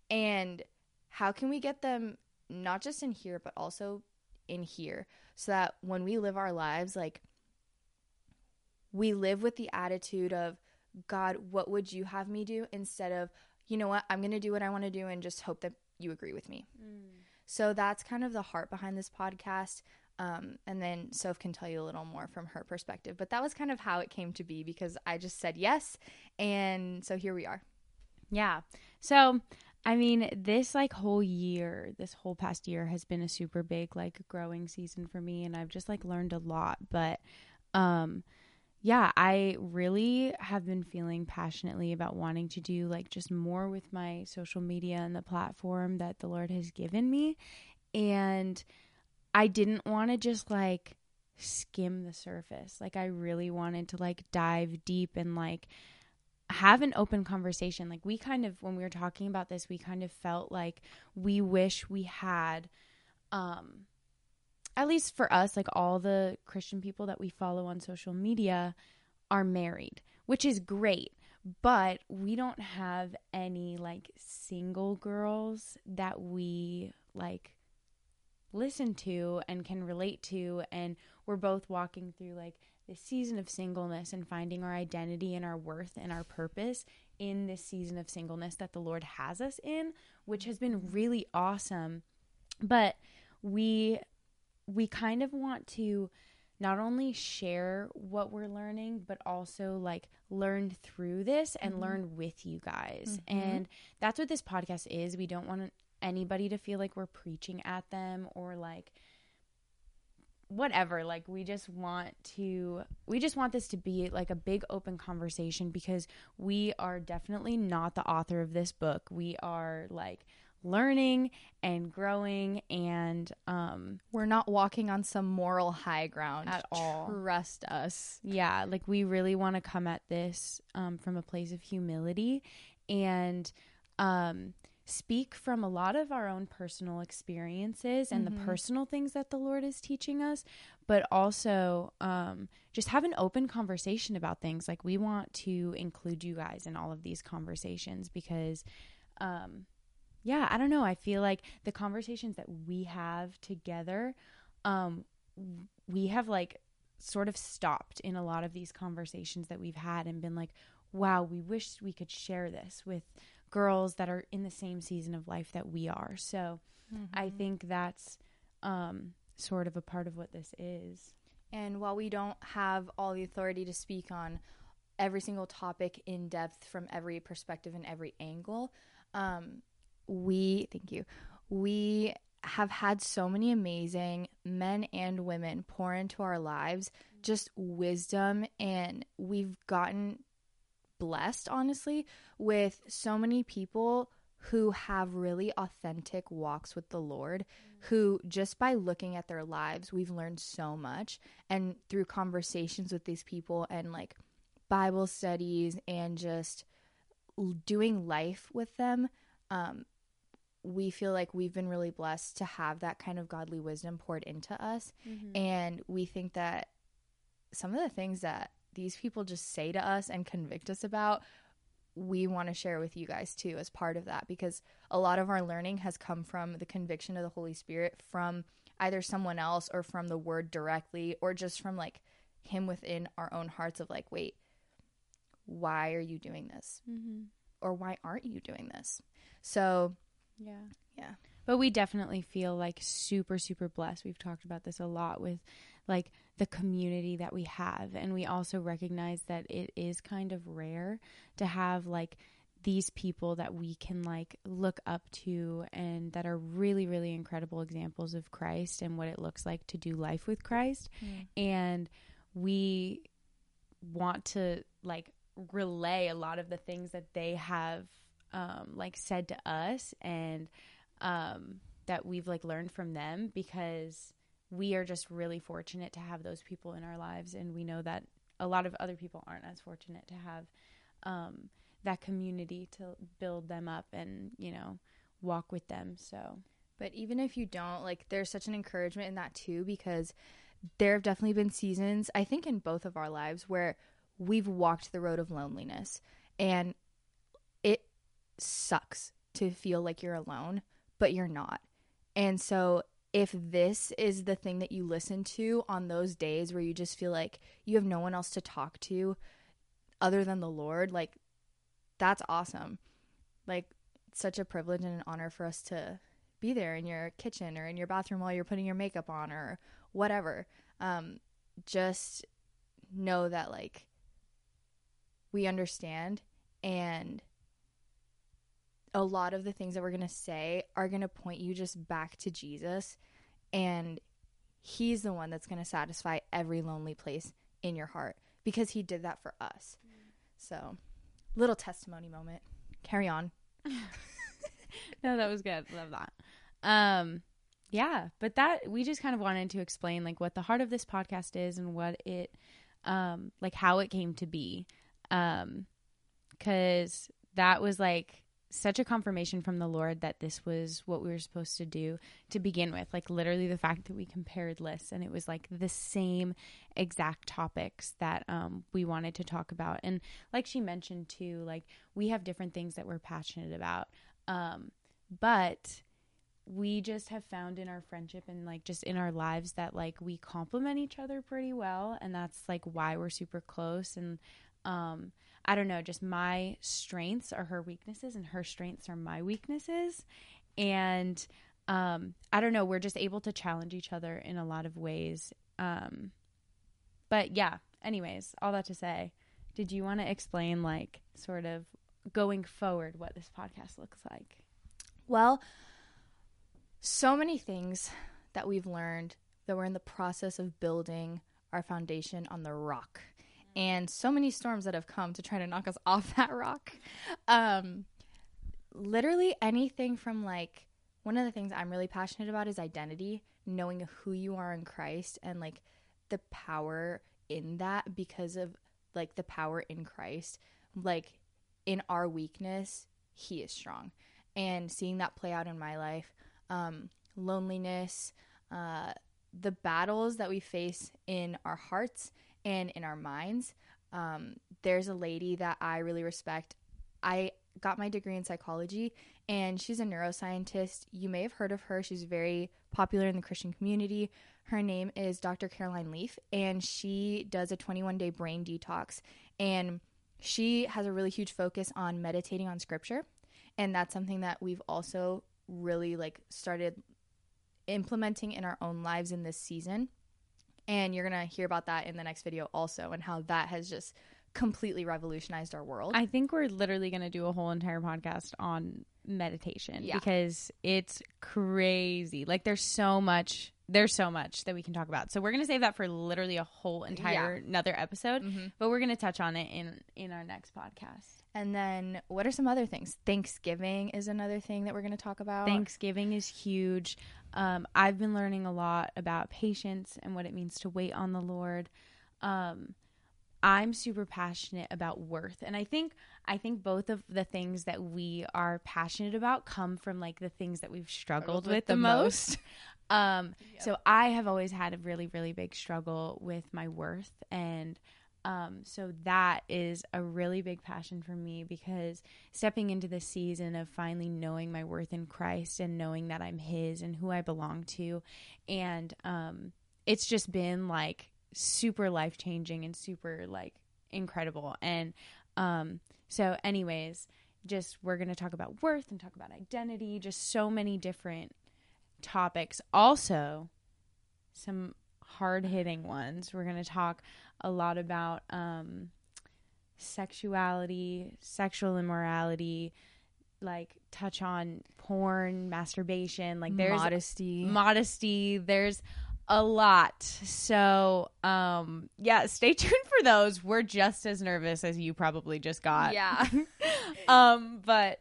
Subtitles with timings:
[0.10, 0.64] and
[1.10, 2.18] how can we get them
[2.50, 4.02] not just in here but also
[4.48, 7.22] in here so that when we live our lives like
[8.92, 10.58] we live with the attitude of
[11.08, 13.30] god what would you have me do instead of
[13.68, 15.62] you know what i'm going to do what i want to do and just hope
[15.62, 17.02] that you agree with me mm.
[17.46, 19.82] so that's kind of the heart behind this podcast
[20.18, 23.18] um, and then Soph can tell you a little more from her perspective.
[23.18, 25.98] But that was kind of how it came to be because I just said yes.
[26.40, 27.62] And so here we are.
[28.30, 28.62] Yeah.
[29.00, 29.40] So,
[29.86, 33.96] I mean, this like whole year, this whole past year has been a super big
[33.96, 37.20] like growing season for me and I've just like learned a lot, but
[37.74, 38.24] um
[38.82, 43.92] yeah, I really have been feeling passionately about wanting to do like just more with
[43.92, 47.36] my social media and the platform that the Lord has given me.
[47.96, 48.64] And
[49.34, 50.98] I didn't want to just like
[51.36, 52.78] skim the surface.
[52.80, 55.68] Like I really wanted to like dive deep and like
[56.50, 57.90] have an open conversation.
[57.90, 60.82] Like we kind of when we were talking about this, we kind of felt like
[61.16, 62.70] we wish we had
[63.32, 63.86] um
[64.78, 68.76] at least for us, like all the Christian people that we follow on social media
[69.32, 71.14] are married, which is great.
[71.62, 77.54] But we don't have any like single girls that we like
[78.52, 82.56] listen to and can relate to and we're both walking through like
[82.88, 86.86] this season of singleness and finding our identity and our worth and our purpose
[87.18, 89.94] in this season of singleness that the Lord has us in,
[90.26, 92.04] which has been really awesome.
[92.62, 92.96] But
[93.42, 94.00] we
[94.68, 96.10] we kind of want to
[96.60, 101.84] not only share what we're learning but also like learn through this and mm-hmm.
[101.84, 103.20] learn with you guys.
[103.30, 103.40] Mm-hmm.
[103.40, 103.68] And
[104.00, 105.18] that's what this podcast is.
[105.18, 108.92] We don't want anybody to feel like we're preaching at them or like
[110.48, 114.64] whatever like we just want to we just want this to be like a big
[114.70, 119.08] open conversation because we are definitely not the author of this book.
[119.10, 120.26] We are like
[120.64, 121.30] learning
[121.62, 126.50] and growing and um we're not walking on some moral high ground.
[126.50, 127.10] At all.
[127.12, 128.20] Trust us.
[128.24, 132.44] Yeah like we really want to come at this um from a place of humility
[132.88, 133.52] and
[133.98, 134.54] um
[134.86, 138.38] speak from a lot of our own personal experiences and mm-hmm.
[138.38, 140.44] the personal things that the Lord is teaching us,
[140.88, 144.68] but also um, just have an open conversation about things.
[144.68, 148.64] Like, we want to include you guys in all of these conversations because,
[149.20, 149.66] um,
[150.24, 150.84] yeah, I don't know.
[150.84, 154.14] I feel like the conversations that we have together,
[154.64, 155.06] um,
[155.88, 156.62] we have like
[157.00, 160.52] sort of stopped in a lot of these conversations that we've had and been like,
[160.92, 163.04] wow, we wish we could share this with
[163.56, 166.16] girls that are in the same season of life that we are.
[166.18, 166.60] So
[166.94, 167.06] mm-hmm.
[167.14, 168.18] I think that's
[168.62, 171.14] um, sort of a part of what this is.
[171.54, 174.40] And while we don't have all the authority to speak on
[175.00, 178.74] every single topic in depth from every perspective and every angle,
[179.14, 179.62] um,
[180.06, 181.06] we, thank you,
[181.50, 188.46] we have had so many amazing men and women pour into our lives just wisdom
[188.60, 190.20] and we've gotten
[191.06, 192.06] blessed honestly
[192.38, 194.10] with so many people
[194.50, 197.88] who have really authentic walks with the Lord, mm-hmm.
[197.88, 201.20] who just by looking at their lives, we've learned so much.
[201.50, 204.16] And through conversations with these people and like
[204.70, 206.66] Bible studies and just
[207.66, 209.10] doing life with them,
[209.50, 209.86] um,
[210.64, 214.24] we feel like we've been really blessed to have that kind of godly wisdom poured
[214.24, 214.94] into us.
[215.08, 215.38] Mm-hmm.
[215.38, 216.70] And we think that
[217.54, 221.24] some of the things that these people just say to us and convict us about,
[221.96, 225.18] we want to share with you guys too as part of that because a lot
[225.18, 228.44] of our learning has come from the conviction of the Holy Spirit from
[228.80, 232.02] either someone else or from the word directly or just from like
[232.44, 234.36] him within our own hearts of like, wait,
[235.46, 236.82] why are you doing this?
[236.90, 237.22] Mm-hmm.
[237.62, 239.02] Or why aren't you doing this?
[239.42, 239.96] So
[240.38, 240.54] yeah.
[240.98, 241.12] Yeah.
[241.46, 244.04] But we definitely feel like super, super blessed.
[244.04, 245.40] We've talked about this a lot with
[245.88, 247.96] like the community that we have.
[247.96, 251.00] And we also recognize that it is kind of rare
[251.38, 252.18] to have like
[252.64, 257.62] these people that we can like look up to and that are really, really incredible
[257.62, 260.90] examples of Christ and what it looks like to do life with Christ.
[261.04, 261.28] Mm.
[261.38, 261.90] And
[262.34, 263.02] we
[263.94, 265.12] want to like
[265.52, 267.86] relay a lot of the things that they have
[268.34, 270.50] um, like said to us and
[271.02, 274.15] um, that we've like learned from them because
[274.50, 277.82] we are just really fortunate to have those people in our lives and we know
[277.82, 278.04] that
[278.40, 280.46] a lot of other people aren't as fortunate to have
[281.04, 281.50] um,
[281.84, 284.78] that community to build them up and you know
[285.22, 286.38] walk with them so
[286.78, 290.14] but even if you don't like there's such an encouragement in that too because
[290.78, 293.76] there have definitely been seasons i think in both of our lives where
[294.18, 296.02] we've walked the road of loneliness
[296.40, 296.74] and
[297.64, 297.82] it
[298.38, 300.62] sucks to feel like you're alone,
[301.00, 301.62] but you're not.
[302.16, 302.84] And so
[303.16, 307.00] if this is the thing that you listen to on those days where you just
[307.00, 309.16] feel like you have no one else to talk to
[310.02, 311.14] other than the Lord, like
[311.98, 312.78] that's awesome.
[313.48, 313.70] Like
[314.12, 316.02] such a privilege and an honor for us to
[316.42, 319.32] be there in your kitchen or in your bathroom while you're putting your makeup on
[319.32, 319.60] or
[319.94, 320.46] whatever.
[320.82, 321.22] Um,
[321.66, 322.26] just
[322.94, 323.86] know that like
[325.32, 326.22] we understand
[326.62, 327.22] and
[328.96, 331.54] a lot of the things that we're going to say are going to point you
[331.54, 332.98] just back to Jesus
[333.52, 334.00] and
[334.62, 338.82] he's the one that's going to satisfy every lonely place in your heart because he
[338.82, 339.78] did that for us.
[339.86, 340.12] Mm.
[340.38, 340.78] So,
[341.36, 342.42] little testimony moment.
[342.84, 343.32] Carry on.
[345.04, 345.66] no, that was good.
[345.76, 346.14] Love that.
[346.64, 347.22] Um
[347.70, 350.70] yeah, but that we just kind of wanted to explain like what the heart of
[350.70, 352.32] this podcast is and what it
[352.86, 354.66] um like how it came to be.
[355.12, 355.66] Um
[356.40, 358.24] cuz that was like
[358.56, 362.00] such a confirmation from the Lord that this was what we were supposed to do
[362.30, 362.88] to begin with.
[362.94, 366.34] Like, literally, the fact that we compared lists and it was like the same
[366.76, 369.80] exact topics that um, we wanted to talk about.
[369.84, 370.02] And,
[370.34, 373.88] like she mentioned too, like, we have different things that we're passionate about.
[374.28, 374.72] Um,
[375.20, 375.82] but
[376.46, 380.00] we just have found in our friendship and like just in our lives that like
[380.00, 384.20] we complement each other pretty well and that's like why we're super close and
[384.64, 385.12] um
[385.46, 390.06] I don't know, just my strengths are her weaknesses and her strengths are my weaknesses.
[390.58, 391.26] And
[391.68, 394.76] um, I don't know, we're just able to challenge each other in a lot of
[394.78, 395.34] ways.
[395.60, 396.12] Um,
[397.10, 399.12] but yeah, anyways, all that to say,
[399.56, 401.66] did you want to explain, like, sort of
[402.12, 404.38] going forward, what this podcast looks like?
[405.08, 405.42] Well,
[406.82, 407.90] so many things
[408.34, 409.16] that we've learned
[409.48, 411.22] that we're in the process of building
[411.54, 413.02] our foundation on the rock
[413.56, 416.74] and so many storms that have come to try to knock us off that rock.
[417.28, 417.86] Um,
[418.74, 420.68] literally anything from like
[421.04, 424.64] one of the things I'm really passionate about is identity, knowing who you are in
[424.64, 425.62] Christ and like
[426.10, 428.56] the power in that because of
[428.96, 430.40] like the power in Christ.
[430.76, 431.14] Like
[431.66, 433.92] in our weakness, he is strong.
[434.36, 436.14] And seeing that play out in my life,
[436.50, 438.12] um, loneliness,
[438.52, 438.92] uh,
[439.40, 442.12] the battles that we face in our hearts
[442.46, 443.54] and in our minds.
[443.92, 446.56] Um, there's a lady that I really respect.
[447.04, 448.94] I got my degree in psychology
[449.28, 450.86] and she's a neuroscientist.
[450.92, 451.82] You may have heard of her.
[451.82, 454.12] She's very popular in the Christian community.
[454.44, 455.48] Her name is Dr.
[455.48, 459.02] Caroline Leaf, and she does a 21 day brain detox.
[459.40, 459.80] And
[460.20, 463.06] she has a really huge focus on meditating on scripture.
[463.58, 466.82] And that's something that we've also really like started
[467.68, 469.90] implementing in our own lives in this season.
[470.68, 473.50] And you're going to hear about that in the next video also, and how that
[473.50, 473.94] has just
[474.34, 475.94] completely revolutionized our world.
[475.96, 479.96] I think we're literally going to do a whole entire podcast on meditation Yeah.
[479.96, 482.26] because it's crazy.
[482.26, 485.12] Like there's so much there's so much that we can talk about.
[485.12, 488.52] So we're going to save that for literally a whole entire another episode, Mhm.
[488.60, 491.24] but we're going to touch on it in in our next podcast.
[491.34, 492.96] And then what are some other things?
[493.08, 495.48] Thanksgiving is another thing that we're going to talk about.
[495.48, 496.96] Thanksgiving is huge.
[497.36, 501.12] Um, I've been learning a lot about patience and what it means to wait on
[501.12, 501.70] the Lord.
[502.22, 502.74] Um,
[503.44, 505.94] I'm super passionate about worth, and I think
[506.26, 510.30] I think both of the things that we are passionate about come from like the
[510.30, 512.38] things that we've struggled, Struggled with with, the the most.
[512.90, 517.80] um, so I have always had a really really big struggle with my worth and.
[518.26, 522.02] Um, so that is a really big passion for me because
[522.32, 526.40] stepping into this season of finally knowing my worth in Christ and knowing that I'm
[526.40, 528.02] His and who I belong to,
[528.50, 529.52] and um,
[529.86, 533.54] it's just been like super life changing and super like
[533.92, 534.56] incredible.
[534.60, 534.94] And
[535.38, 535.80] um,
[536.10, 537.08] so, anyways,
[537.46, 541.36] just we're gonna talk about worth and talk about identity, just so many different
[542.02, 542.60] topics.
[542.74, 543.50] Also,
[544.34, 546.34] some hard hitting ones.
[546.34, 547.04] We're gonna talk
[547.42, 548.90] a lot about um,
[549.78, 552.74] sexuality, sexual immorality,
[553.42, 557.46] like touch on porn, masturbation, like there's modesty.
[557.46, 558.82] modesty, there's
[559.28, 560.04] a lot.
[560.04, 563.44] So, um yeah, stay tuned for those.
[563.44, 565.94] We're just as nervous as you probably just got.
[565.94, 566.28] yeah.
[567.08, 568.00] Um but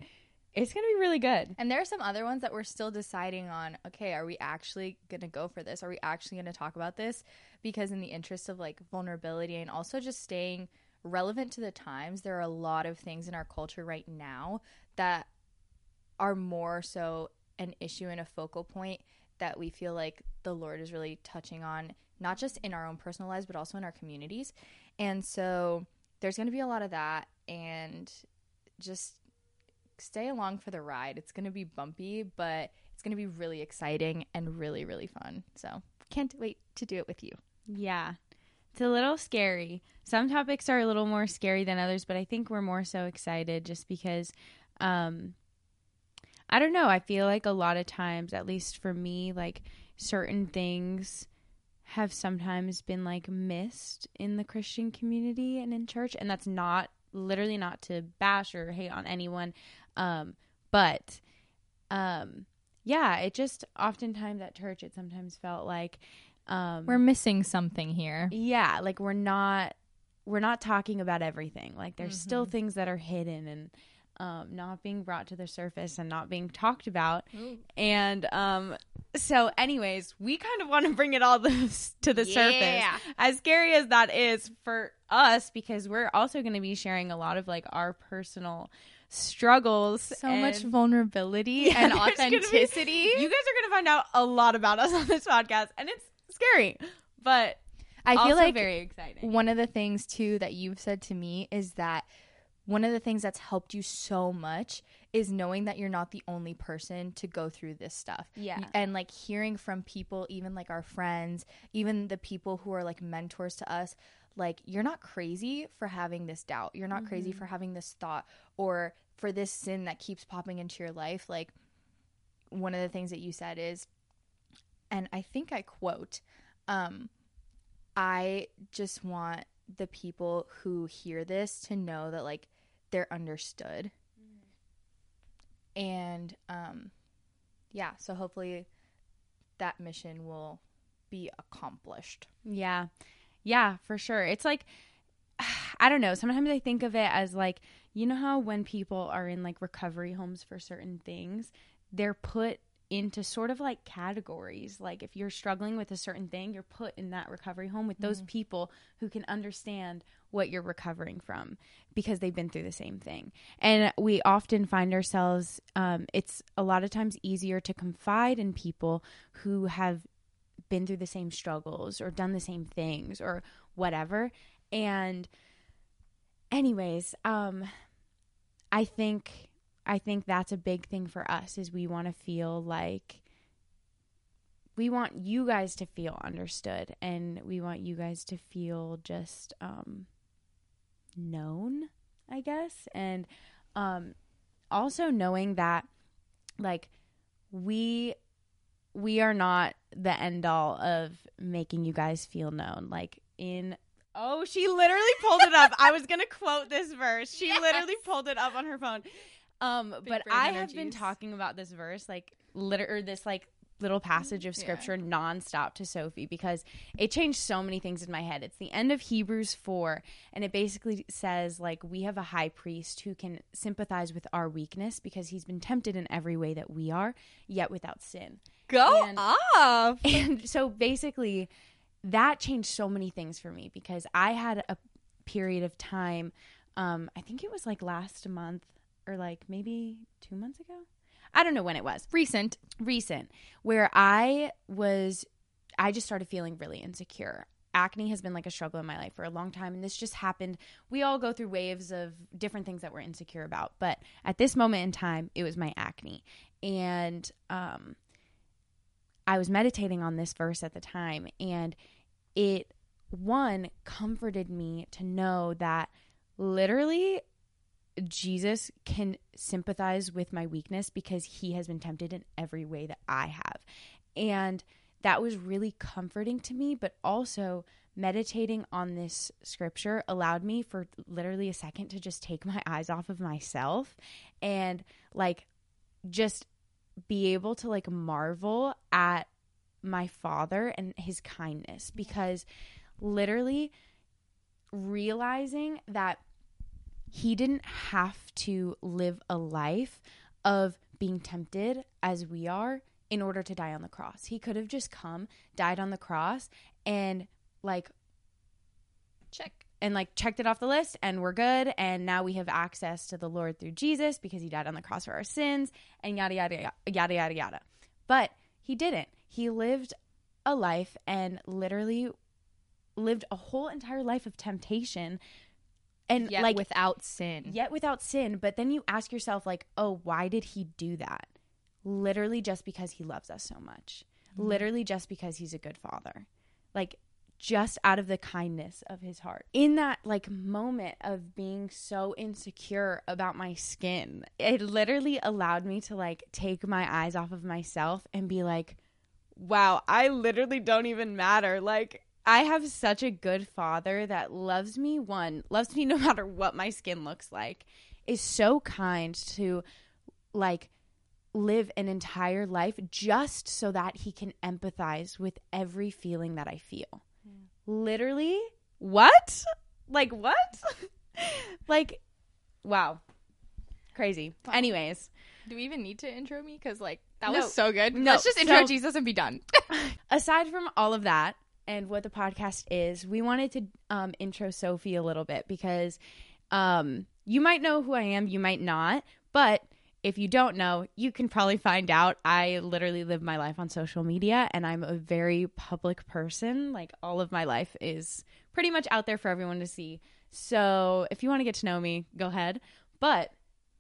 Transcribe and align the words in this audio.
it's 0.54 0.73
going 0.73 0.84
to 0.84 0.94
be 0.94 1.00
really 1.00 1.18
good. 1.18 1.54
and 1.58 1.70
there 1.70 1.80
are 1.80 1.84
some 1.84 2.00
other 2.00 2.25
ones 2.25 2.42
that 2.42 2.52
we're 2.52 2.62
still 2.62 2.90
deciding 2.90 3.49
on. 3.49 3.76
Okay, 3.87 4.14
are 4.14 4.25
we 4.25 4.37
actually 4.40 4.96
going 5.08 5.20
to 5.20 5.26
go 5.26 5.49
for 5.49 5.62
this? 5.62 5.82
Are 5.82 5.88
we 5.88 5.99
actually 6.02 6.37
going 6.37 6.52
to 6.52 6.58
talk 6.58 6.76
about 6.76 6.96
this? 6.96 7.25
Because 7.62 7.90
in 7.90 8.00
the 8.00 8.06
interest 8.06 8.49
of 8.49 8.58
like 8.58 8.80
vulnerability 8.90 9.56
and 9.56 9.70
also 9.70 9.99
just 9.99 10.23
staying 10.23 10.68
relevant 11.02 11.52
to 11.52 11.61
the 11.61 11.70
times, 11.70 12.23
there 12.23 12.37
are 12.37 12.42
a 12.42 12.49
lot 12.49 12.87
of 12.87 12.99
things 12.99 13.26
in 13.26 13.34
our 13.34 13.45
culture 13.45 13.84
right 13.84 14.06
now 14.06 14.60
that 14.97 15.26
are 16.21 16.34
more 16.34 16.82
so 16.82 17.30
an 17.58 17.75
issue 17.80 18.08
and 18.08 18.21
a 18.21 18.25
focal 18.25 18.64
point 18.64 19.00
that 19.38 19.58
we 19.58 19.69
feel 19.69 19.95
like 19.95 20.23
the 20.45 20.54
Lord 20.54 20.80
is 20.80 20.93
really 20.93 21.19
touching 21.25 21.64
on, 21.64 21.93
not 22.21 22.38
just 22.38 22.58
in 22.58 22.73
our 22.73 22.86
own 22.86 22.97
personal 22.97 23.28
lives, 23.28 23.47
but 23.47 23.56
also 23.56 23.76
in 23.76 23.84
our 23.84 23.93
communities. 23.93 24.52
And 24.99 25.25
so 25.25 25.86
there's 26.21 26.36
going 26.36 26.47
to 26.47 26.52
be 26.52 26.60
a 26.60 26.67
lot 26.67 26.82
of 26.82 26.93
that. 26.93 27.26
And 27.49 28.10
just 28.80 29.14
stay 29.99 30.28
along 30.28 30.59
for 30.59 30.71
the 30.71 30.83
ride. 30.83 31.19
It's 31.19 31.33
going 31.33 31.45
to 31.45 31.50
be 31.50 31.65
bumpy, 31.65 32.23
but 32.23 32.71
it's 32.93 33.02
going 33.02 33.13
to 33.13 33.17
be 33.17 33.26
really 33.26 33.61
exciting 33.61 34.25
and 34.35 34.59
really, 34.59 34.85
really 34.85 35.07
fun. 35.07 35.45
So 35.57 35.83
can't 36.11 36.35
wait 36.39 36.59
to 36.76 36.87
do 36.87 36.97
it 36.97 37.09
with 37.09 37.23
you. 37.23 37.33
Yeah. 37.67 38.15
It's 38.73 38.80
a 38.80 38.89
little 38.89 39.17
scary. 39.17 39.83
Some 40.04 40.28
topics 40.28 40.69
are 40.69 40.80
a 40.80 40.87
little 40.87 41.07
more 41.07 41.26
scary 41.26 41.65
than 41.65 41.78
others, 41.78 42.04
but 42.04 42.17
I 42.17 42.25
think 42.25 42.50
we're 42.50 42.63
more 42.63 42.85
so 42.85 43.04
excited 43.04 43.65
just 43.65 43.89
because 43.89 44.33
um 44.80 45.35
I 46.49 46.59
don't 46.59 46.73
know, 46.73 46.89
I 46.89 46.99
feel 46.99 47.26
like 47.26 47.47
a 47.47 47.52
lot 47.52 47.76
of 47.76 47.87
times, 47.87 48.33
at 48.33 48.47
least 48.47 48.83
for 48.83 48.93
me, 48.93 49.33
like 49.33 49.63
certain 49.97 50.47
things 50.47 51.26
have 51.85 52.13
sometimes 52.13 52.83
been 52.83 53.04
like 53.04 53.28
missed 53.28 54.09
in 54.17 54.37
the 54.37 54.45
Christian 54.45 54.91
community 54.91 55.59
and 55.59 55.73
in 55.73 55.87
church, 55.87 56.17
and 56.19 56.28
that's 56.28 56.47
not 56.47 56.91
literally 57.13 57.57
not 57.57 57.80
to 57.83 58.02
bash 58.19 58.54
or 58.54 58.73
hate 58.73 58.91
on 58.91 59.07
anyone 59.07 59.54
um 59.97 60.35
but 60.71 61.21
um 61.91 62.47
yeah, 62.87 63.17
it 63.21 63.33
just 63.33 63.65
oftentimes 63.78 64.43
at 64.43 64.54
church 64.54 64.83
it 64.83 64.95
sometimes 64.95 65.37
felt 65.37 65.67
like 65.67 65.99
um 66.49 66.85
We're 66.87 66.99
missing 66.99 67.43
something 67.43 67.91
here. 67.95 68.28
yeah 68.33 68.80
like 68.83 69.00
we're 69.00 69.13
not 69.15 69.75
we're 70.26 70.41
not 70.41 70.61
talking 70.61 71.00
about 71.00 71.23
everything. 71.23 71.75
Like 71.76 71.97
there's 71.97 72.19
still 72.19 72.47
Mhm. 72.47 72.50
things 72.50 72.75
that 72.75 72.89
are 72.89 72.97
hidden 72.97 73.47
and 73.47 73.71
um, 74.21 74.54
not 74.54 74.80
being 74.83 75.02
brought 75.02 75.26
to 75.28 75.37
the 75.37 75.47
surface 75.49 75.99
and 75.99 76.09
not 76.09 76.28
being 76.30 76.49
talked 76.49 76.87
about. 76.87 77.25
And 77.76 78.26
um 78.33 78.76
so 79.17 79.50
anyways 79.59 80.15
we 80.19 80.37
kind 80.37 80.63
of 80.63 80.69
want 80.69 80.87
to 80.87 80.93
bring 80.95 81.15
it 81.15 81.23
all 81.23 81.39
this 81.39 81.95
to 82.02 82.13
the 82.15 82.25
surface. 82.25 82.85
As 83.19 83.39
scary 83.39 83.75
as 83.75 83.89
that 83.89 84.15
is 84.15 84.50
for 84.65 84.93
us 85.11 85.50
because 85.50 85.89
we're 85.89 86.11
also 86.15 86.43
going 86.43 86.54
to 86.54 86.61
be 86.61 86.75
sharing 86.75 87.11
a 87.13 87.17
lot 87.17 87.37
of 87.37 87.47
like 87.49 87.65
our 87.71 87.93
personal 87.93 88.71
struggles 89.14 90.12
So 90.18 90.28
much 90.28 90.62
vulnerability 90.62 91.52
Yeah, 91.66 91.84
and 91.84 91.92
gonna 91.94 92.06
be- 92.06 92.12
authenticity. 92.12 92.92
you 92.92 93.28
guys 93.28 93.44
are 93.46 93.54
going 93.54 93.64
to 93.64 93.70
find 93.70 93.88
out 93.88 94.04
a 94.14 94.24
lot 94.24 94.54
about 94.54 94.78
us 94.78 94.92
on 94.94 95.06
this 95.06 95.24
podcast 95.24 95.68
and 95.78 95.88
it's 95.88 96.04
scary 96.30 96.76
but 97.22 97.58
I 98.06 98.26
feel 98.26 98.36
like 98.36 98.54
very 98.54 98.78
exciting 98.78 99.32
one 99.32 99.48
of 99.48 99.56
the 99.56 99.66
things 99.66 100.06
too 100.06 100.38
that 100.40 100.52
you've 100.52 100.78
said 100.78 101.00
to 101.02 101.14
me 101.14 101.48
is 101.50 101.72
that 101.72 102.04
one 102.66 102.84
of 102.84 102.92
the 102.92 103.00
things 103.00 103.22
that's 103.22 103.38
helped 103.38 103.74
you 103.74 103.82
so 103.82 104.32
much 104.32 104.82
is 105.12 105.30
knowing 105.30 105.66
that 105.66 105.78
you're 105.78 105.88
not 105.88 106.10
the 106.10 106.22
only 106.26 106.54
person 106.54 107.12
to 107.12 107.26
go 107.26 107.48
through 107.48 107.74
this 107.74 107.94
stuff. 107.94 108.26
Yeah. 108.36 108.58
And 108.72 108.92
like 108.92 109.10
hearing 109.10 109.56
from 109.56 109.82
people, 109.82 110.26
even 110.30 110.54
like 110.54 110.70
our 110.70 110.82
friends, 110.82 111.44
even 111.72 112.08
the 112.08 112.16
people 112.16 112.58
who 112.58 112.72
are 112.72 112.82
like 112.82 113.02
mentors 113.02 113.56
to 113.56 113.72
us, 113.72 113.94
like 114.36 114.60
you're 114.64 114.82
not 114.82 115.00
crazy 115.00 115.68
for 115.78 115.86
having 115.86 116.26
this 116.26 116.42
doubt. 116.42 116.72
You're 116.74 116.88
not 116.88 117.06
crazy 117.06 117.30
mm-hmm. 117.30 117.38
for 117.38 117.46
having 117.46 117.74
this 117.74 117.94
thought 118.00 118.26
or 118.56 118.94
for 119.16 119.32
this 119.32 119.50
sin 119.50 119.84
that 119.84 119.98
keeps 119.98 120.24
popping 120.24 120.58
into 120.58 120.82
your 120.82 120.92
life. 120.92 121.28
Like 121.28 121.50
one 122.50 122.74
of 122.74 122.80
the 122.80 122.88
things 122.88 123.10
that 123.10 123.20
you 123.20 123.32
said 123.32 123.58
is, 123.58 123.86
and 124.90 125.08
I 125.12 125.22
think 125.22 125.52
I 125.52 125.62
quote, 125.62 126.20
um, 126.68 127.08
I 127.96 128.48
just 128.70 129.04
want 129.04 129.44
the 129.76 129.86
people 129.86 130.46
who 130.62 130.86
hear 130.86 131.24
this 131.24 131.60
to 131.60 131.76
know 131.76 132.10
that 132.10 132.24
like 132.24 132.48
they're 132.90 133.12
understood. 133.12 133.90
And 135.76 136.36
um 136.48 136.90
yeah, 137.72 137.92
so 137.98 138.14
hopefully 138.14 138.66
that 139.58 139.80
mission 139.80 140.24
will 140.26 140.60
be 141.10 141.30
accomplished. 141.38 142.26
Yeah. 142.44 142.86
Yeah, 143.42 143.76
for 143.84 143.98
sure. 143.98 144.22
It's 144.24 144.44
like 144.44 144.64
I 145.80 145.89
don't 145.89 146.00
know. 146.00 146.15
Sometimes 146.15 146.49
I 146.49 146.58
think 146.58 146.82
of 146.82 146.95
it 146.95 147.10
as 147.13 147.34
like, 147.34 147.60
you 147.93 148.06
know 148.06 148.17
how 148.17 148.39
when 148.39 148.65
people 148.65 149.08
are 149.13 149.28
in 149.28 149.43
like 149.43 149.63
recovery 149.63 150.13
homes 150.13 150.43
for 150.43 150.58
certain 150.58 151.00
things, 151.04 151.52
they're 151.93 152.15
put 152.15 152.58
into 152.91 153.25
sort 153.25 153.50
of 153.50 153.60
like 153.60 153.84
categories. 153.84 154.78
Like 154.80 155.02
if 155.02 155.17
you're 155.17 155.30
struggling 155.30 155.76
with 155.76 155.91
a 155.91 155.97
certain 155.97 156.28
thing, 156.28 156.52
you're 156.52 156.63
put 156.63 156.95
in 156.97 157.10
that 157.10 157.30
recovery 157.30 157.69
home 157.69 157.87
with 157.87 157.99
those 157.99 158.23
people 158.23 158.71
who 159.00 159.08
can 159.08 159.25
understand 159.26 160.04
what 160.30 160.50
you're 160.50 160.63
recovering 160.63 161.19
from 161.21 161.56
because 161.95 162.19
they've 162.19 162.34
been 162.34 162.49
through 162.50 162.63
the 162.63 162.73
same 162.73 162.99
thing. 162.99 163.32
And 163.58 163.93
we 163.99 164.21
often 164.23 164.65
find 164.65 164.93
ourselves, 164.93 165.60
um, 165.75 166.06
it's 166.13 166.43
a 166.56 166.63
lot 166.63 166.84
of 166.84 166.91
times 166.91 167.17
easier 167.23 167.60
to 167.60 167.75
confide 167.75 168.39
in 168.39 168.52
people 168.52 169.02
who 169.43 169.67
have 169.67 170.06
been 170.69 170.87
through 170.87 170.99
the 170.99 171.06
same 171.06 171.30
struggles 171.30 172.00
or 172.00 172.10
done 172.10 172.32
the 172.32 172.41
same 172.41 172.65
things 172.65 173.21
or 173.21 173.43
whatever. 173.75 174.30
And 174.71 175.28
anyways, 176.54 177.14
um 177.25 177.64
I 178.71 178.84
think 178.84 179.49
I 179.86 179.99
think 179.99 180.25
that's 180.25 180.52
a 180.52 180.56
big 180.56 180.86
thing 180.86 181.06
for 181.06 181.30
us 181.30 181.58
is 181.58 181.73
we 181.73 181.86
want 181.86 182.06
to 182.06 182.12
feel 182.12 182.62
like 182.62 183.21
we 184.76 184.88
want 184.88 185.17
you 185.17 185.47
guys 185.47 185.76
to 185.76 185.86
feel 185.86 186.19
understood 186.25 186.97
and 187.00 187.40
we 187.45 187.60
want 187.60 187.80
you 187.80 187.95
guys 187.95 188.25
to 188.25 188.36
feel 188.36 188.99
just 189.02 189.52
um 189.60 190.06
known, 191.17 191.88
I 192.30 192.40
guess. 192.40 192.88
And 192.93 193.26
um 193.76 194.14
also 194.71 195.10
knowing 195.10 195.56
that 195.56 195.86
like 196.58 196.88
we 197.50 198.14
we 198.95 199.21
are 199.21 199.34
not 199.34 199.75
the 199.95 200.19
end 200.21 200.47
all 200.47 200.76
of 200.80 201.12
making 201.38 201.84
you 201.84 201.93
guys 201.93 202.25
feel 202.25 202.52
known. 202.52 202.88
Like 202.90 203.19
in 203.38 203.76
Oh, 204.14 204.44
she 204.44 204.68
literally 204.68 205.02
pulled 205.20 205.42
it 205.42 205.54
up. 205.54 205.72
I 205.78 205.90
was 205.92 206.06
gonna 206.06 206.26
quote 206.26 206.68
this 206.70 206.92
verse. 206.92 207.32
She 207.34 207.48
Yes. 207.48 207.60
literally 207.60 207.96
pulled 208.04 208.28
it 208.28 208.38
up 208.38 208.54
on 208.54 208.64
her 208.66 208.78
phone. 208.78 209.02
Um, 209.60 209.90
Big 209.90 210.04
but 210.06 210.22
I 210.30 210.48
have 210.48 210.74
been 210.74 210.90
talking 210.90 211.32
about 211.32 211.56
this 211.56 211.70
verse, 211.70 212.08
like 212.08 212.32
liter 212.54 212.86
or 212.88 213.02
this 213.02 213.24
like 213.26 213.46
little 213.80 213.98
passage 214.00 214.46
of 214.46 214.56
Yeah. 214.56 214.62
scripture 214.62 214.96
nonstop 214.96 215.74
to 215.74 215.84
Sophie 215.84 216.26
because 216.26 216.64
it 216.96 217.10
changed 217.10 217.38
so 217.40 217.60
many 217.62 217.80
things 217.80 218.02
in 218.04 218.10
my 218.10 218.22
head. 218.22 218.42
It's 218.44 218.56
the 218.56 218.70
end 218.70 218.92
of 218.92 219.00
Hebrews 219.00 219.54
4 219.54 220.02
and 220.32 220.44
it 220.44 220.52
basically 220.52 221.04
says 221.08 221.58
like 221.58 221.82
we 221.82 222.02
have 222.02 222.16
a 222.16 222.22
high 222.22 222.50
priest 222.50 223.00
who 223.00 223.14
can 223.16 223.40
sympathize 223.52 224.14
with 224.14 224.26
our 224.32 224.48
weakness 224.48 225.00
because 225.00 225.28
he's 225.28 225.44
been 225.44 225.58
tempted 225.60 225.96
in 225.96 226.06
every 226.10 226.36
way 226.36 226.54
that 226.54 226.70
we 226.70 226.90
are, 226.92 227.14
yet 227.48 227.70
without 227.70 228.00
sin. 228.02 228.38
Go 228.68 229.04
And- 229.04 229.18
off. 229.18 229.98
And 230.04 230.48
so 230.48 230.68
basically, 230.68 231.48
that 232.04 232.38
changed 232.38 232.69
so 232.69 232.88
many 232.88 233.10
things 233.10 233.38
for 233.38 233.50
me 233.50 233.71
because 233.73 234.06
I 234.14 234.32
had 234.32 234.62
a 234.69 234.76
period 235.25 235.62
of 235.64 235.76
time. 235.78 236.32
Um, 236.76 237.10
I 237.17 237.21
think 237.21 237.43
it 237.43 237.50
was 237.50 237.67
like 237.67 237.82
last 237.82 238.28
month 238.28 238.64
or 239.06 239.17
like 239.17 239.45
maybe 239.49 239.99
two 240.21 240.36
months 240.36 240.60
ago. 240.60 240.75
I 241.34 241.43
don't 241.43 241.54
know 241.54 241.62
when 241.62 241.76
it 241.76 241.84
was 241.84 242.06
Recent. 242.12 242.58
recent 242.78 243.30
where 243.62 243.90
I 243.93 244.52
was, 244.69 245.25
I 245.78 245.90
just 245.93 246.06
started 246.06 246.28
feeling 246.28 246.56
really 246.58 246.78
insecure. 246.78 247.47
Acne 247.73 248.08
has 248.10 248.23
been 248.23 248.34
like 248.34 248.47
a 248.47 248.52
struggle 248.52 248.78
in 248.78 248.86
my 248.86 248.97
life 248.97 249.14
for 249.14 249.25
a 249.25 249.30
long 249.30 249.50
time. 249.50 249.75
And 249.75 249.82
this 249.82 249.97
just 249.97 250.14
happened. 250.14 250.58
We 250.90 251.02
all 251.02 251.19
go 251.19 251.32
through 251.32 251.49
waves 251.49 251.90
of 251.90 252.12
different 252.38 252.67
things 252.67 252.82
that 252.82 252.93
we're 252.93 253.00
insecure 253.00 253.43
about. 253.43 253.73
But 253.80 253.99
at 254.25 254.38
this 254.38 254.54
moment 254.54 254.84
in 254.84 254.93
time, 254.93 255.30
it 255.34 255.43
was 255.43 255.56
my 255.56 255.73
acne. 255.76 256.23
And 256.62 257.28
um, 257.50 257.97
I 259.26 259.38
was 259.38 259.50
meditating 259.50 260.02
on 260.02 260.14
this 260.14 260.34
verse 260.34 260.62
at 260.62 260.73
the 260.73 260.80
time. 260.80 261.26
And 261.40 261.75
it, 262.34 262.73
one, 263.10 263.70
comforted 263.84 264.50
me 264.50 264.86
to 264.92 265.04
know 265.04 265.54
that 265.54 265.88
literally 266.36 267.20
Jesus 268.02 268.70
can 268.84 269.16
sympathize 269.36 270.12
with 270.12 270.32
my 270.32 270.47
weakness 270.47 270.90
because 270.90 271.25
he 271.25 271.52
has 271.52 271.68
been 271.68 271.78
tempted 271.78 272.12
in 272.12 272.25
every 272.36 272.64
way 272.64 272.86
that 272.86 272.99
I 273.08 273.26
have. 273.26 273.58
And 274.16 274.64
that 275.02 275.23
was 275.23 275.36
really 275.36 275.75
comforting 275.78 276.40
to 276.40 276.54
me, 276.54 276.75
but 276.75 276.97
also 277.04 277.64
meditating 277.97 278.64
on 278.73 278.97
this 278.97 279.30
scripture 279.42 280.02
allowed 280.08 280.42
me 280.42 280.62
for 280.62 280.88
literally 281.06 281.49
a 281.49 281.54
second 281.54 281.88
to 281.88 282.00
just 282.00 282.23
take 282.23 282.44
my 282.44 282.60
eyes 282.66 282.90
off 282.90 283.08
of 283.08 283.20
myself 283.20 283.97
and 284.42 284.82
like 285.14 285.47
just 286.10 286.47
be 287.08 287.34
able 287.34 287.54
to 287.54 287.68
like 287.68 287.88
marvel 287.88 288.75
at 288.92 289.28
my 289.84 290.06
father 290.06 290.75
and 290.76 290.94
his 290.97 291.20
kindness 291.20 291.90
because 291.94 292.47
literally 293.00 293.70
realizing 294.73 295.80
that 295.86 296.18
he 297.10 297.34
didn't 297.34 297.64
have 297.64 298.34
to 298.34 298.76
live 298.82 299.20
a 299.30 299.36
life 299.36 300.00
of 300.44 300.75
being 300.99 301.20
tempted 301.20 301.84
as 302.02 302.26
we 302.26 302.49
are 302.49 302.82
in 303.10 303.23
order 303.23 303.42
to 303.42 303.54
die 303.54 303.75
on 303.75 303.82
the 303.82 303.88
cross. 303.88 304.25
He 304.25 304.38
could 304.38 304.56
have 304.56 304.66
just 304.66 304.90
come, 304.90 305.28
died 305.54 305.78
on 305.78 305.90
the 305.90 305.99
cross, 305.99 306.49
and 306.84 307.26
like 307.62 307.88
Check. 309.30 309.66
and 309.80 309.94
like 309.94 310.14
checked 310.14 310.38
it 310.38 310.47
off 310.47 310.60
the 310.60 310.66
list 310.66 310.97
and 311.02 311.20
we're 311.20 311.32
good 311.32 311.75
and 311.76 312.06
now 312.06 312.23
we 312.23 312.34
have 312.34 312.49
access 312.49 313.08
to 313.08 313.18
the 313.18 313.28
Lord 313.28 313.58
through 313.58 313.73
Jesus 313.73 314.18
because 314.18 314.40
he 314.40 314.49
died 314.49 314.68
on 314.68 314.75
the 314.75 314.82
cross 314.82 315.06
for 315.06 315.12
our 315.12 315.25
sins 315.25 315.73
and 316.04 316.16
yada 316.16 316.34
yada 316.34 316.73
yada 316.86 317.14
yada 317.14 317.34
yada. 317.34 317.60
But 318.06 318.30
he 318.60 318.76
didn't. 318.76 319.08
He 319.34 319.50
lived 319.50 319.92
a 320.47 320.54
life 320.54 320.97
and 321.08 321.40
literally 321.47 322.08
lived 322.97 323.25
a 323.32 323.36
whole 323.36 323.66
entire 323.66 324.02
life 324.04 324.26
of 324.26 324.36
temptation 324.36 325.18
and 326.08 326.30
Yet 326.30 326.42
like 326.42 326.56
without 326.56 327.02
sin. 327.02 327.42
yet 327.50 327.73
without 327.73 328.00
sin. 328.00 328.36
But 328.36 328.56
then 328.56 328.70
you 328.70 328.84
ask 328.86 329.10
yourself 329.10 329.44
like 329.44 329.66
oh 329.76 330.00
why 330.04 330.28
did 330.28 330.44
he 330.44 330.68
do 330.76 330.97
that? 330.99 331.26
Literally 331.82 332.40
just 332.40 332.64
because 332.64 332.92
he 332.92 333.04
loves 333.04 333.28
us 333.28 333.42
so 333.42 333.56
much. 333.58 334.04
Mm-hmm. 334.32 334.49
Literally 334.49 334.84
just 334.84 335.08
because 335.08 335.38
he's 335.38 335.52
a 335.54 335.58
good 335.58 335.78
father. 335.78 336.26
Like 336.73 336.97
just 337.36 337.78
out 337.82 337.99
of 337.99 338.06
the 338.06 338.16
kindness 338.16 338.84
of 338.86 339.00
his 339.00 339.18
heart. 339.20 339.47
In 339.52 339.75
that 339.75 339.99
like 340.04 340.30
moment 340.30 340.94
of 341.00 341.34
being 341.34 341.68
so 341.70 342.14
insecure 342.16 343.02
about 343.08 343.34
my 343.34 343.54
skin 343.54 344.25
it 344.38 344.60
literally 344.60 345.18
allowed 345.23 345.64
me 345.64 345.80
to 345.80 345.97
like 345.97 346.23
take 346.30 346.64
my 346.68 346.86
eyes 346.88 347.16
off 347.16 347.32
of 347.32 347.42
myself 347.42 348.06
and 348.14 348.28
be 348.28 348.44
like 348.44 348.76
wow 349.36 349.82
i 349.88 350.08
literally 350.08 350.60
don't 350.60 350.86
even 350.86 351.16
matter 351.16 351.60
like 351.60 352.04
I 352.26 352.38
have 352.44 352.66
such 352.68 353.02
a 353.02 353.10
good 353.10 353.47
father 353.49 354.06
that 354.06 354.32
loves 354.32 354.78
me, 354.78 354.99
one, 354.99 355.44
loves 355.50 355.76
me 355.76 355.84
no 355.84 355.99
matter 355.99 356.26
what 356.26 356.54
my 356.54 356.70
skin 356.70 357.04
looks 357.04 357.30
like, 357.30 357.64
is 358.06 358.20
so 358.20 358.60
kind 358.60 359.14
to 359.14 359.62
like 360.32 360.70
live 361.32 361.70
an 361.76 361.88
entire 361.88 362.47
life 362.47 362.78
just 362.90 363.49
so 363.49 363.73
that 363.73 363.97
he 363.97 364.12
can 364.12 364.32
empathize 364.42 365.18
with 365.18 365.38
every 365.52 365.90
feeling 365.90 366.36
that 366.36 366.49
I 366.49 366.58
feel. 366.58 367.02
Literally, 367.66 368.38
what? 368.78 369.44
Like, 369.88 370.12
what? 370.12 370.62
like, 371.68 372.00
wow. 372.62 373.00
Crazy. 373.94 374.34
Wow. 374.47 374.54
Anyways, 374.54 375.10
Do 375.49 375.56
we 375.56 375.64
even 375.64 375.82
need 375.82 375.99
to 376.00 376.12
intro 376.12 376.42
me? 376.42 376.58
Because 376.60 376.80
like 376.80 377.00
that 377.32 377.32
No. 377.32 377.45
was 377.45 377.52
so 377.54 377.73
good. 377.73 377.95
No. 377.95 378.13
Let's 378.13 378.25
just 378.25 378.39
intro 378.39 378.60
So- 378.60 378.67
Jesus 378.67 378.95
and 378.95 379.04
be 379.04 379.13
done. 379.13 379.41
aside 380.10 380.49
from 380.49 380.69
all 380.76 380.95
of 380.95 381.02
that 381.04 381.37
and 381.67 381.89
what 381.89 382.02
the 382.02 382.10
podcast 382.10 382.65
is, 382.71 383.06
we 383.06 383.23
wanted 383.23 383.52
to 383.52 383.63
um, 383.91 384.15
intro 384.19 384.50
Sophie 384.50 384.95
a 384.97 385.02
little 385.02 385.25
bit 385.25 385.47
because 385.49 385.99
um, 386.50 387.06
you 387.25 387.41
might 387.41 387.63
know 387.63 387.82
who 387.82 387.95
I 387.95 388.02
am, 388.02 388.26
you 388.26 388.39
might 388.39 388.60
not, 388.60 389.02
but 389.32 389.63
if 390.02 390.19
you 390.19 390.28
don't 390.28 390.56
know, 390.56 390.87
you 390.97 391.10
can 391.10 391.30
probably 391.30 391.56
find 391.56 391.91
out. 391.91 392.19
I 392.25 392.58
literally 392.58 393.04
live 393.04 393.23
my 393.23 393.39
life 393.39 393.58
on 393.58 393.71
social 393.71 394.04
media 394.04 394.49
and 394.50 394.67
I'm 394.67 394.84
a 394.84 394.93
very 394.93 395.47
public 395.56 396.04
person. 396.06 396.75
Like 396.75 396.93
all 397.02 397.23
of 397.23 397.32
my 397.32 397.45
life 397.45 397.75
is 397.80 398.23
pretty 398.52 398.71
much 398.71 398.87
out 398.91 399.06
there 399.06 399.17
for 399.17 399.28
everyone 399.30 399.60
to 399.60 399.67
see. 399.67 400.00
So 400.30 401.06
if 401.10 401.23
you 401.23 401.30
want 401.30 401.41
to 401.41 401.45
get 401.45 401.54
to 401.56 401.67
know 401.67 401.80
me, 401.80 402.04
go 402.19 402.26
ahead. 402.26 402.60
But 403.00 403.32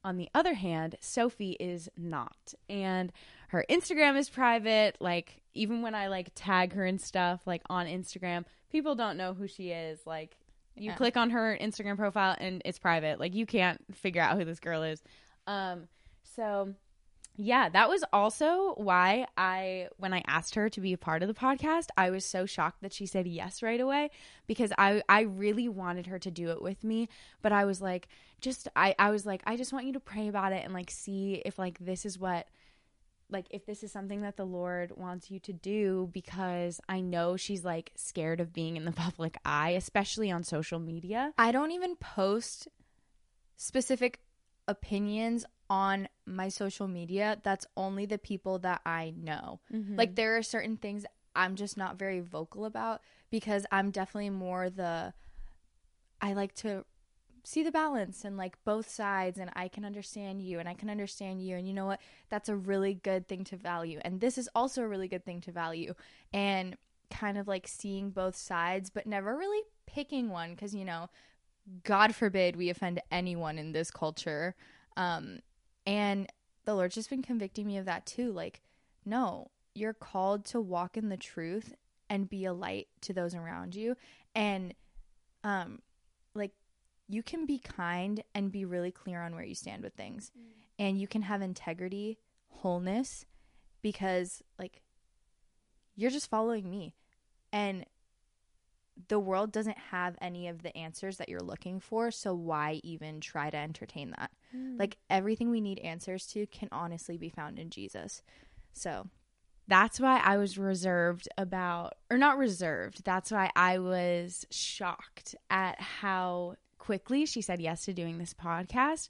on 0.02 0.16
the 0.16 0.30
other 0.34 0.54
hand, 0.54 0.96
Sophie 1.00 1.56
is 1.60 1.90
not. 1.96 2.54
And 2.70 3.12
her 3.48 3.64
Instagram 3.70 4.16
is 4.16 4.28
private. 4.28 4.96
Like 5.00 5.40
even 5.54 5.82
when 5.82 5.94
I 5.94 6.08
like 6.08 6.30
tag 6.34 6.72
her 6.74 6.84
and 6.84 7.00
stuff 7.00 7.40
like 7.46 7.62
on 7.70 7.86
Instagram, 7.86 8.44
people 8.70 8.94
don't 8.94 9.16
know 9.16 9.34
who 9.34 9.46
she 9.46 9.70
is. 9.70 9.98
Like 10.06 10.36
you 10.76 10.90
Yeah. 10.90 10.96
click 10.96 11.16
on 11.16 11.30
her 11.30 11.56
Instagram 11.60 11.96
profile 11.96 12.34
and 12.38 12.60
it's 12.64 12.78
private. 12.78 13.20
Like 13.20 13.34
you 13.34 13.46
can't 13.46 13.80
figure 13.94 14.22
out 14.22 14.36
who 14.38 14.44
this 14.44 14.60
girl 14.60 14.82
is. 14.82 15.02
Um 15.46 15.88
so 16.22 16.74
yeah, 17.36 17.68
that 17.68 17.88
was 17.88 18.04
also 18.12 18.74
why 18.76 19.26
I 19.36 19.88
when 19.96 20.12
I 20.12 20.22
asked 20.28 20.54
her 20.54 20.68
to 20.70 20.80
be 20.80 20.92
a 20.92 20.98
part 20.98 21.22
of 21.22 21.28
the 21.28 21.34
podcast, 21.34 21.88
I 21.96 22.10
was 22.10 22.24
so 22.24 22.46
shocked 22.46 22.82
that 22.82 22.92
she 22.92 23.06
said 23.06 23.26
yes 23.26 23.60
right 23.62 23.80
away 23.80 24.10
because 24.46 24.72
I 24.78 25.02
I 25.08 25.22
really 25.22 25.68
wanted 25.68 26.06
her 26.06 26.18
to 26.20 26.30
do 26.30 26.50
it 26.50 26.62
with 26.62 26.84
me, 26.84 27.08
but 27.42 27.50
I 27.52 27.64
was 27.64 27.82
like 27.82 28.06
just 28.40 28.68
I 28.76 28.94
I 29.00 29.10
was 29.10 29.26
like 29.26 29.42
I 29.46 29.56
just 29.56 29.72
want 29.72 29.86
you 29.86 29.92
to 29.94 30.00
pray 30.00 30.28
about 30.28 30.52
it 30.52 30.64
and 30.64 30.72
like 30.72 30.90
see 30.92 31.42
if 31.44 31.58
like 31.58 31.78
this 31.80 32.04
is 32.06 32.18
what 32.20 32.46
like 33.30 33.46
if 33.50 33.66
this 33.66 33.82
is 33.82 33.92
something 33.92 34.22
that 34.22 34.36
the 34.36 34.44
Lord 34.44 34.92
wants 34.96 35.30
you 35.30 35.38
to 35.40 35.52
do 35.52 36.10
because 36.12 36.80
I 36.88 37.00
know 37.00 37.36
she's 37.36 37.64
like 37.64 37.92
scared 37.96 38.40
of 38.40 38.52
being 38.52 38.76
in 38.76 38.84
the 38.84 38.92
public 39.06 39.36
eye, 39.44 39.70
especially 39.70 40.30
on 40.30 40.44
social 40.44 40.78
media. 40.78 41.32
I 41.38 41.52
don't 41.52 41.72
even 41.72 41.96
post 41.96 42.68
specific 43.56 44.20
opinions 44.68 45.44
on 45.70 46.08
my 46.26 46.48
social 46.48 46.88
media. 46.88 47.38
That's 47.42 47.66
only 47.76 48.06
the 48.06 48.18
people 48.18 48.58
that 48.60 48.80
I 48.84 49.14
know. 49.16 49.60
Mm-hmm. 49.72 49.96
Like 49.96 50.14
there 50.14 50.36
are 50.36 50.42
certain 50.42 50.76
things 50.76 51.04
I'm 51.34 51.56
just 51.56 51.76
not 51.76 51.98
very 51.98 52.20
vocal 52.20 52.64
about 52.64 53.00
because 53.30 53.66
I'm 53.72 53.90
definitely 53.90 54.30
more 54.30 54.70
the 54.70 55.12
I 56.20 56.32
like 56.34 56.54
to 56.56 56.84
see 57.44 57.62
the 57.62 57.70
balance 57.70 58.24
and 58.24 58.36
like 58.36 58.56
both 58.64 58.88
sides 58.88 59.38
and 59.38 59.50
I 59.54 59.68
can 59.68 59.84
understand 59.84 60.42
you 60.42 60.58
and 60.58 60.68
I 60.68 60.74
can 60.74 60.90
understand 60.90 61.42
you 61.42 61.56
and 61.56 61.68
you 61.68 61.74
know 61.74 61.86
what? 61.86 62.00
That's 62.30 62.48
a 62.48 62.56
really 62.56 62.94
good 62.94 63.28
thing 63.28 63.44
to 63.44 63.56
value 63.56 64.00
and 64.04 64.20
this 64.20 64.38
is 64.38 64.48
also 64.54 64.82
a 64.82 64.88
really 64.88 65.08
good 65.08 65.24
thing 65.24 65.40
to 65.42 65.52
value 65.52 65.94
and 66.32 66.76
kind 67.10 67.38
of 67.38 67.46
like 67.46 67.68
seeing 67.68 68.10
both 68.10 68.34
sides 68.34 68.90
but 68.90 69.06
never 69.06 69.36
really 69.36 69.62
picking 69.86 70.30
one 70.30 70.56
cuz 70.56 70.74
you 70.74 70.84
know 70.84 71.08
god 71.84 72.14
forbid 72.14 72.56
we 72.56 72.70
offend 72.70 73.00
anyone 73.10 73.58
in 73.58 73.72
this 73.72 73.90
culture 73.90 74.54
um 74.96 75.38
and 75.86 76.30
the 76.64 76.74
lord's 76.74 76.94
just 76.94 77.10
been 77.10 77.22
convicting 77.22 77.66
me 77.66 77.76
of 77.76 77.84
that 77.84 78.04
too 78.04 78.32
like 78.32 78.62
no 79.04 79.50
you're 79.74 79.94
called 79.94 80.44
to 80.44 80.60
walk 80.60 80.96
in 80.96 81.08
the 81.08 81.16
truth 81.16 81.74
and 82.08 82.28
be 82.28 82.44
a 82.44 82.52
light 82.52 82.88
to 83.00 83.12
those 83.12 83.34
around 83.34 83.74
you 83.74 83.96
and 84.34 84.74
um 85.44 85.80
like 86.34 86.52
you 87.08 87.22
can 87.22 87.46
be 87.46 87.58
kind 87.58 88.22
and 88.34 88.52
be 88.52 88.64
really 88.64 88.90
clear 88.90 89.20
on 89.22 89.34
where 89.34 89.44
you 89.44 89.54
stand 89.54 89.82
with 89.82 89.94
things 89.94 90.30
mm. 90.36 90.42
and 90.78 91.00
you 91.00 91.06
can 91.06 91.22
have 91.22 91.42
integrity 91.42 92.18
wholeness 92.48 93.26
because 93.82 94.42
like 94.58 94.82
you're 95.96 96.10
just 96.10 96.30
following 96.30 96.70
me 96.70 96.94
and 97.52 97.84
the 99.08 99.18
world 99.18 99.50
doesn't 99.50 99.76
have 99.90 100.16
any 100.20 100.46
of 100.46 100.62
the 100.62 100.76
answers 100.76 101.16
that 101.16 101.28
you're 101.28 101.40
looking 101.40 101.80
for 101.80 102.10
so 102.10 102.32
why 102.32 102.80
even 102.84 103.20
try 103.20 103.50
to 103.50 103.56
entertain 103.56 104.14
that 104.16 104.30
mm. 104.56 104.78
like 104.78 104.96
everything 105.10 105.50
we 105.50 105.60
need 105.60 105.78
answers 105.80 106.26
to 106.26 106.46
can 106.46 106.68
honestly 106.72 107.18
be 107.18 107.28
found 107.28 107.58
in 107.58 107.70
jesus 107.70 108.22
so 108.72 109.08
that's 109.66 109.98
why 109.98 110.20
I 110.22 110.36
was 110.36 110.58
reserved 110.58 111.28
about, 111.38 111.94
or 112.10 112.18
not 112.18 112.36
reserved, 112.36 113.02
that's 113.04 113.30
why 113.30 113.50
I 113.56 113.78
was 113.78 114.44
shocked 114.50 115.34
at 115.48 115.80
how 115.80 116.56
quickly 116.84 117.24
she 117.24 117.40
said 117.40 117.60
yes 117.60 117.84
to 117.84 117.94
doing 117.94 118.18
this 118.18 118.34
podcast. 118.34 119.08